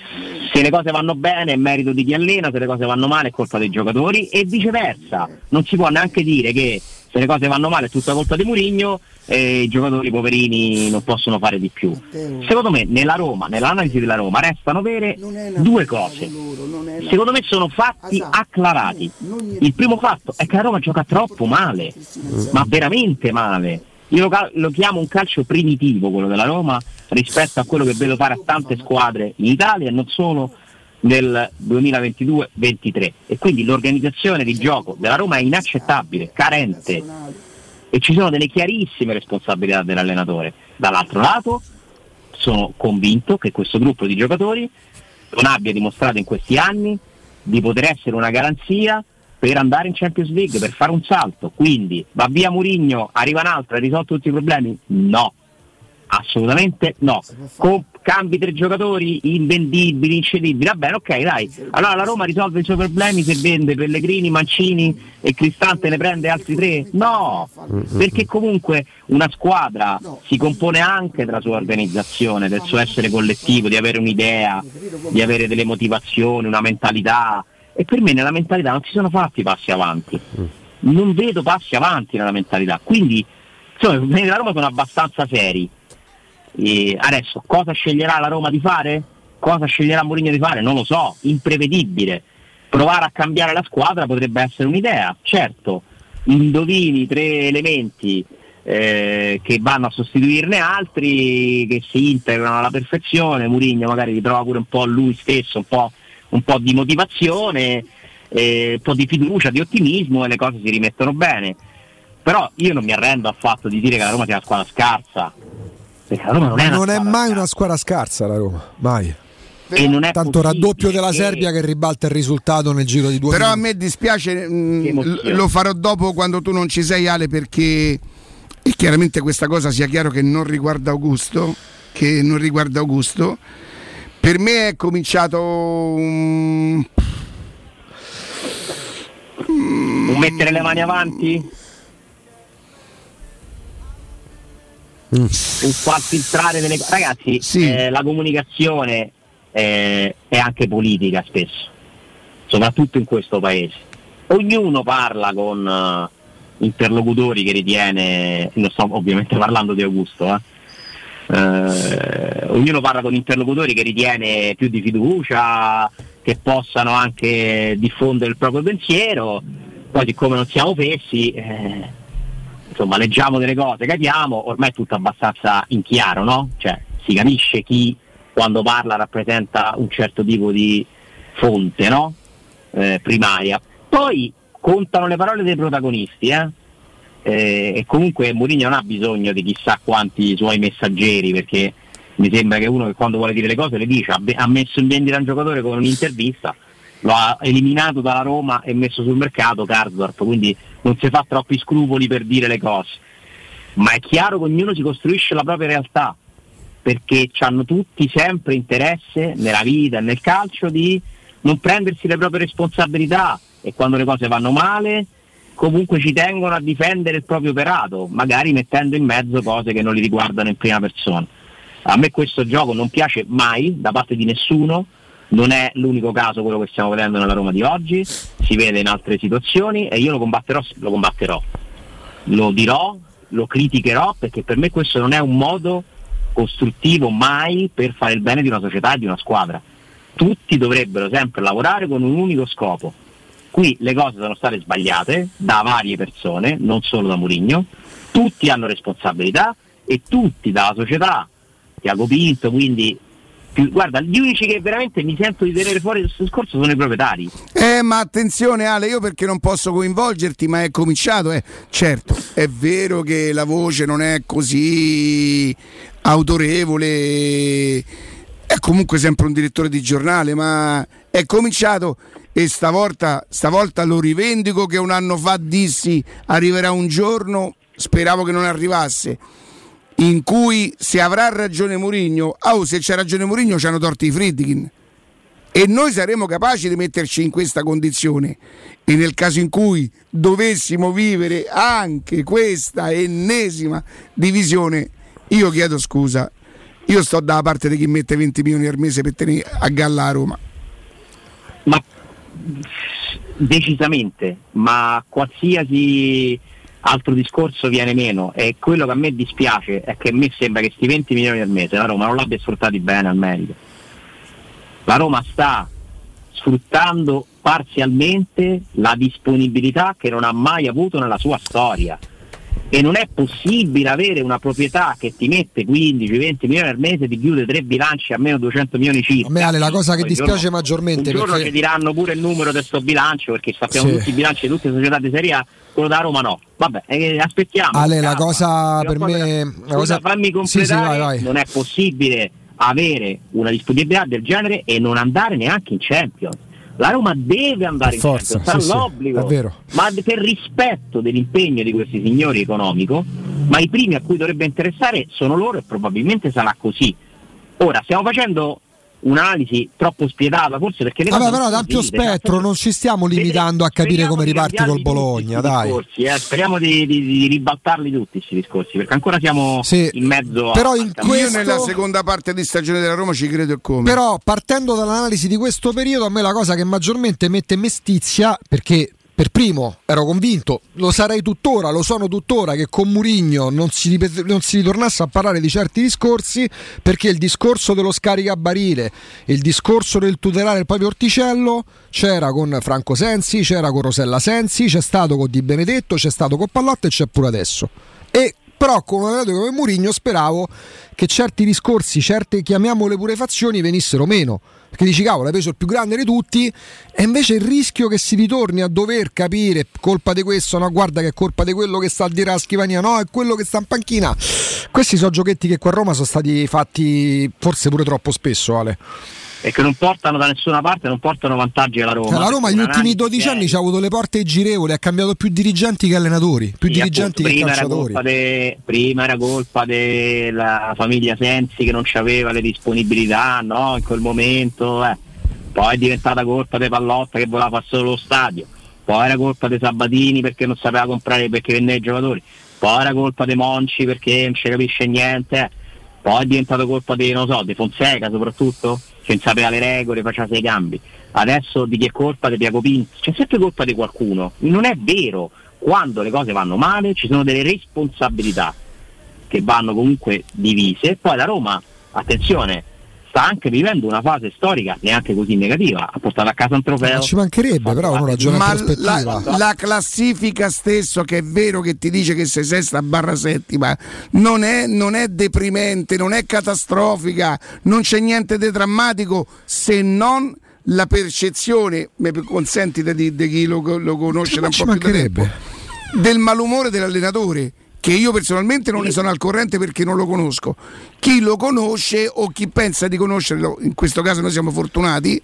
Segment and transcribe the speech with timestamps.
[0.52, 3.28] se le cose vanno bene è merito di chi allena, se le cose vanno male
[3.28, 5.26] è colpa dei giocatori e viceversa.
[5.48, 6.78] Non si può neanche dire che
[7.12, 11.02] se le cose vanno male è tutta colpa di Murigno e i giocatori poverini non
[11.02, 11.92] possono fare di più.
[12.46, 15.16] Secondo me nella Roma, nell'analisi della Roma restano vere
[15.58, 16.30] due cose.
[17.08, 19.10] Secondo me sono fatti acclarati.
[19.60, 21.92] Il primo fatto è che la Roma gioca troppo male,
[22.52, 23.82] ma veramente male.
[24.08, 28.16] Io lo, lo chiamo un calcio primitivo quello della Roma rispetto a quello che vedo
[28.16, 30.52] fare a tante squadre in Italia e non solo
[31.00, 37.02] nel 2022-23 e quindi l'organizzazione di gioco della Roma è inaccettabile, carente
[37.88, 40.52] e ci sono delle chiarissime responsabilità dell'allenatore.
[40.76, 41.62] Dall'altro lato
[42.36, 44.68] sono convinto che questo gruppo di giocatori
[45.30, 46.98] non abbia dimostrato in questi anni
[47.42, 49.02] di poter essere una garanzia
[49.38, 51.50] per andare in Champions League, per fare un salto.
[51.54, 54.76] Quindi va via Murigno, arriva un altro, ha risolto tutti i problemi?
[54.86, 55.32] No,
[56.06, 57.22] assolutamente no.
[57.56, 61.50] Con cambi tre giocatori invendibili, incedibili, va bene, ok, dai.
[61.70, 66.28] Allora la Roma risolve i suoi problemi se vende Pellegrini, Mancini e Cristante ne prende
[66.28, 66.86] altri tre?
[66.92, 67.48] No,
[67.96, 73.76] perché comunque una squadra si compone anche della sua organizzazione, del suo essere collettivo, di
[73.76, 74.64] avere un'idea,
[75.10, 77.44] di avere delle motivazioni, una mentalità.
[77.72, 80.18] E per me nella mentalità non si sono fatti passi avanti.
[80.80, 82.80] Non vedo passi avanti nella mentalità.
[82.82, 83.24] Quindi
[83.74, 85.68] insomma, della Roma sono abbastanza seri
[86.56, 89.02] e adesso cosa sceglierà la Roma di fare?
[89.38, 90.60] Cosa sceglierà Mourinho di fare?
[90.60, 92.22] Non lo so, imprevedibile.
[92.68, 95.82] Provare a cambiare la squadra potrebbe essere un'idea, certo.
[96.24, 98.24] Indovini tre elementi
[98.62, 103.48] eh, che vanno a sostituirne altri che si integrano alla perfezione.
[103.48, 105.90] Mourinho magari ritrova pure un po' lui stesso, un po',
[106.30, 107.84] un po di motivazione,
[108.28, 111.56] eh, un po' di fiducia, di ottimismo e le cose si rimettono bene.
[112.22, 114.66] Però io non mi arrendo al fatto di dire che la Roma sia una squadra
[114.66, 115.32] scarsa,
[116.16, 117.32] la Roma non è, non è mai scarsa.
[117.32, 119.14] una squadra scarsa la Roma, mai.
[119.72, 123.30] E non è Tanto raddoppio della Serbia che ribalta il risultato nel giro di due
[123.30, 123.60] Però minuti.
[123.60, 124.98] a me dispiace, mh, mm,
[125.34, 127.98] lo farò dopo quando tu non ci sei Ale perché
[128.62, 131.54] e chiaramente questa cosa sia chiaro che non riguarda Augusto,
[131.92, 133.38] che non riguarda Augusto.
[134.18, 136.84] Per me è cominciato un...
[139.46, 141.48] un mettere le mani avanti?
[145.14, 145.22] Mm.
[145.22, 146.90] un far filtrare delle cose.
[146.90, 147.70] Ragazzi, sì.
[147.70, 149.10] eh, la comunicazione
[149.52, 151.68] eh, è anche politica spesso,
[152.46, 153.88] soprattutto in questo paese.
[154.28, 160.40] Ognuno parla con uh, interlocutori che ritiene, non sto ovviamente parlando di Augusto, eh,
[161.32, 165.90] eh, ognuno parla con interlocutori che ritiene più di fiducia,
[166.22, 169.42] che possano anche diffondere il proprio pensiero,
[169.90, 171.88] poi siccome non siamo fessi, eh,
[172.70, 176.50] insomma leggiamo delle cose, capiamo, ormai è tutto abbastanza in chiaro, no?
[176.56, 177.96] Cioè si capisce chi
[178.32, 180.84] quando parla rappresenta un certo tipo di
[181.34, 182.14] fonte, no?
[182.70, 183.60] Eh, primaria.
[183.88, 186.48] Poi contano le parole dei protagonisti, eh?
[187.22, 191.74] Eh, e comunque Mourinho non ha bisogno di chissà quanti suoi messaggeri perché
[192.14, 194.88] mi sembra che uno che quando vuole dire le cose le dice, ha messo in
[194.88, 196.54] vendita un giocatore con un'intervista
[197.00, 201.58] lo ha eliminato dalla Roma e messo sul mercato Karsdorp, quindi non si fa troppi
[201.58, 202.90] scrupoli per dire le cose.
[203.74, 206.14] Ma è chiaro che ognuno si costruisce la propria realtà,
[206.82, 211.00] perché hanno tutti sempre interesse nella vita e nel calcio di
[211.42, 215.06] non prendersi le proprie responsabilità e quando le cose vanno male
[215.54, 219.92] comunque ci tengono a difendere il proprio operato, magari mettendo in mezzo cose che non
[219.94, 221.26] li riguardano in prima persona.
[221.82, 224.86] A me questo gioco non piace mai da parte di nessuno,
[225.30, 228.88] non è l'unico caso quello che stiamo vedendo nella Roma di oggi, si vede in
[228.88, 231.42] altre situazioni e io lo combatterò, lo combatterò,
[232.24, 232.96] lo dirò,
[233.28, 235.84] lo criticherò perché per me questo non è un modo
[236.32, 239.60] costruttivo mai per fare il bene di una società e di una squadra.
[240.14, 242.92] Tutti dovrebbero sempre lavorare con un unico scopo.
[243.50, 247.64] Qui le cose sono state sbagliate da varie persone, non solo da Murigno,
[248.10, 249.54] tutti hanno responsabilità
[249.84, 251.28] e tutti dalla società,
[251.80, 252.96] Tiago Pinto, quindi
[253.70, 257.28] guarda, gli unici che veramente mi sento di tenere fuori questo discorso sono i proprietari.
[257.52, 261.42] Eh, ma attenzione Ale, io perché non posso coinvolgerti, ma è cominciato, eh.
[261.68, 265.54] Certo, è vero che la voce non è così
[266.02, 267.78] autorevole,
[268.46, 271.96] è comunque sempre un direttore di giornale, ma è cominciato
[272.32, 278.32] e stavolta, stavolta lo rivendico che un anno fa dissi arriverà un giorno, speravo che
[278.32, 279.18] non arrivasse
[280.00, 284.10] in cui se avrà ragione Mourinho, oh, se c'è ragione Mourinho ci hanno torti i
[284.10, 284.70] Friedkin.
[285.52, 288.38] E noi saremo capaci di metterci in questa condizione.
[288.84, 293.82] E nel caso in cui dovessimo vivere anche questa ennesima
[294.14, 294.90] divisione
[295.28, 296.30] io chiedo scusa.
[296.86, 300.06] Io sto dalla parte di chi mette 20 milioni al mese per tenere a galla
[300.06, 300.38] a Roma.
[301.64, 301.82] Ma
[303.36, 306.38] decisamente ma qualsiasi
[306.80, 308.32] altro discorso viene meno.
[308.34, 311.40] E quello che a me dispiace è che a me sembra che questi 20 milioni
[311.40, 313.54] al mese la Roma non l'abbia sfruttati bene al meglio.
[314.84, 315.68] La Roma sta
[316.32, 321.98] sfruttando parzialmente la disponibilità che non ha mai avuto nella sua storia
[322.72, 327.18] e non è possibile avere una proprietà che ti mette 15-20 milioni al mese ti
[327.18, 329.26] chiude tre bilanci a meno 200 milioni circa.
[329.26, 331.46] A me Ale, la cosa che dispiace giorno, maggiormente un giorno perché...
[331.48, 333.96] ci diranno pure il numero del suo bilancio perché sappiamo Sì.
[333.96, 336.82] tutti i bilanci di tutte le società di Serie A quello da Roma no vabbè
[336.86, 340.86] eh, aspettiamo Ale, la cosa per poi- me- la Scusa, cosa- fammi Sì, sì, completare
[340.86, 341.22] vai, vai.
[341.22, 346.36] non è possibile avere una disponibilità del genere e non andare neanche in Champions
[346.80, 349.54] la Roma deve andare Per in forza, Champions, sì, sì, l'obbligo vero.
[349.72, 353.04] ma per rispetto dell'impegno di questi signori economico,
[353.48, 356.94] ma i primi a cui dovrebbe interessare sono loro e probabilmente sarà così.
[357.58, 358.60] Ora, stiamo facendo
[359.02, 363.06] un'analisi troppo spietata, forse perché le Vabbè, cose però ad ampio spettro non ci stiamo
[363.06, 365.66] limitando a capire come di riparte col Bologna, dai.
[365.66, 366.18] discorsi, eh.
[366.18, 370.72] Speriamo di, di- di ribaltarli tutti questi discorsi, perché ancora siamo Sì, in mezzo però
[370.72, 370.76] a...
[370.76, 374.18] in questo- io nella seconda parte di stagione della Roma ci credo e come Però
[374.22, 379.28] partendo dall'analisi di questo periodo, a me la cosa che maggiormente mette mestizia, perché per
[379.28, 384.40] primo ero convinto, lo sarei tuttora, lo sono tuttora, che con Murigno non si, non
[384.40, 386.48] si ritornasse a parlare di certi discorsi,
[386.82, 388.90] perché il discorso dello scaricabarile,
[389.26, 394.64] il discorso del tutelare il proprio orticello, c'era con Franco Sensi, c'era con Rosella Sensi,
[394.64, 397.68] c'è stato con Di Benedetto, c'è stato con Pallotta e c'è pure adesso.
[398.10, 400.48] E però con un allenatore come Mourinho speravo
[400.94, 404.40] che certi discorsi, certe chiamiamole pure fazioni venissero meno.
[404.70, 406.50] Perché dici cavolo, hai preso il più grande di tutti
[406.92, 411.00] e invece il rischio che si ritorni a dover capire colpa di questo, no guarda
[411.00, 413.44] che è colpa di quello che sta a dire alla scrivania, no è quello che
[413.44, 414.16] sta in panchina.
[414.70, 418.78] Questi sono giochetti che qua a Roma sono stati fatti forse pure troppo spesso Ale.
[419.42, 422.08] E che non portano da nessuna parte, non portano vantaggi alla Roma.
[422.10, 424.78] Cioè, la Roma negli ultimi un'analisi 12 anni ci ha avuto le porte girevoli, ha
[424.78, 427.92] cambiato più dirigenti che allenatori, più Sì, dirigenti appunto, che prima era, calciatori.
[427.94, 433.82] colpa de- prima era colpa della famiglia Sensi che non aveva le disponibilità no, in
[433.82, 434.96] quel momento, eh.
[435.52, 438.46] poi è diventata colpa di Pallotta che voleva fare solo lo stadio,
[438.84, 442.22] poi era colpa dei Sabatini perché non sapeva comprare perché vendeva i giocatori,
[442.58, 445.50] poi era colpa dei Monci perché non ci capisce niente, eh.
[446.02, 450.02] Poi è diventato colpa di, non so, di Fonseca soprattutto, che non sapeva le regole,
[450.02, 450.80] faceva sei cambi.
[451.12, 452.28] Adesso di chi è colpa?
[452.28, 452.96] Di Piago Pinto.
[453.00, 454.32] C'è sempre colpa di qualcuno.
[454.38, 455.30] Non è vero.
[455.58, 458.54] Quando le cose vanno male ci sono delle responsabilità
[459.28, 460.96] che vanno comunque divise.
[460.96, 462.64] Poi la Roma, attenzione,
[463.10, 465.90] sta anche vivendo una fase storica neanche così negativa.
[465.92, 466.94] Ha portato a casa un trofeo.
[466.94, 471.60] Ma ci mancherebbe, però uno ragiona in ma la, la classifica stesso che è vero
[471.60, 473.76] che ti dice che sei sesta barra settima
[474.12, 480.34] non è, non è deprimente non è catastrofica non c'è niente di drammatico se non
[480.64, 484.98] la percezione mi consentite di, di chi lo, lo conosce da un po' più di
[484.98, 485.28] tempo
[485.94, 490.54] del malumore dell'allenatore che io personalmente non ne sono al corrente perché non lo conosco.
[490.98, 495.20] Chi lo conosce o chi pensa di conoscerlo, in questo caso noi siamo fortunati,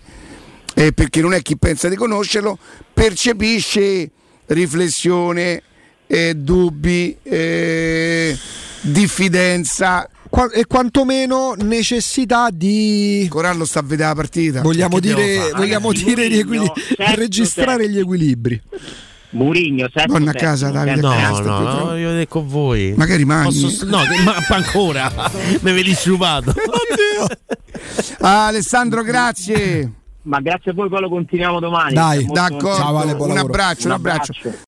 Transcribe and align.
eh, 0.75 0.93
perché 0.93 1.21
non 1.21 1.35
è 1.35 1.43
chi 1.43 1.57
pensa 1.59 1.89
di 1.89 1.97
conoscerlo, 1.97 2.59
percepisce 2.93 4.11
riflessione, 4.47 5.63
eh, 6.07 6.35
dubbi, 6.35 7.17
eh, 7.23 8.37
diffidenza. 8.81 10.09
Qua- 10.29 10.51
e 10.51 10.67
quantomeno 10.67 11.55
necessità 11.57 12.49
di 12.51 13.27
Corallo 13.31 13.65
sta 13.65 13.79
a 13.79 13.83
vedere 13.83 14.09
la 14.09 14.15
partita. 14.15 14.61
vogliamo 14.61 14.99
dire, 14.99 15.51
vogliamo 15.55 15.93
dire 15.93 16.29
gli 16.29 16.39
equilibri- 16.39 16.83
certo, 16.97 17.15
registrare 17.15 17.85
certo. 17.85 17.97
gli 17.97 18.01
equilibri 18.01 18.63
Murigno, 19.31 19.89
Torna 19.91 20.31
a 20.31 20.35
casa, 20.35 20.71
Davide. 20.71 21.01
sesto, 21.01 21.43
No, 21.43 21.59
no, 21.61 21.85
no, 21.85 21.97
io 21.97 22.09
vedete 22.09 22.29
con 22.29 22.47
voi. 22.49 22.95
Magari 22.97 23.19
rimani. 23.19 23.45
Posso- 23.45 23.85
no, 23.87 23.99
che- 24.03 24.23
ma 24.23 24.35
ancora. 24.57 25.11
Mi 25.61 25.73
vedi 25.73 25.95
sciupato. 25.95 26.55
Ah, 28.21 28.47
Alessandro, 28.49 29.03
grazie. 29.03 29.93
Ma 30.23 30.41
grazie 30.41 30.73
a 30.73 30.75
voi, 30.75 30.89
poi 30.89 31.01
lo 31.01 31.09
continuiamo 31.09 31.61
domani. 31.61 31.95
Dai, 31.95 32.25
D'accordo. 32.25 32.75
Ciao, 32.75 32.97
Ale, 32.99 33.15
buon 33.15 33.31
un 33.31 33.39
abbraccio, 33.39 33.85
un 33.87 33.91
Un 33.93 33.97
abbraccio. 33.99 34.33
abbraccio. 34.33 34.65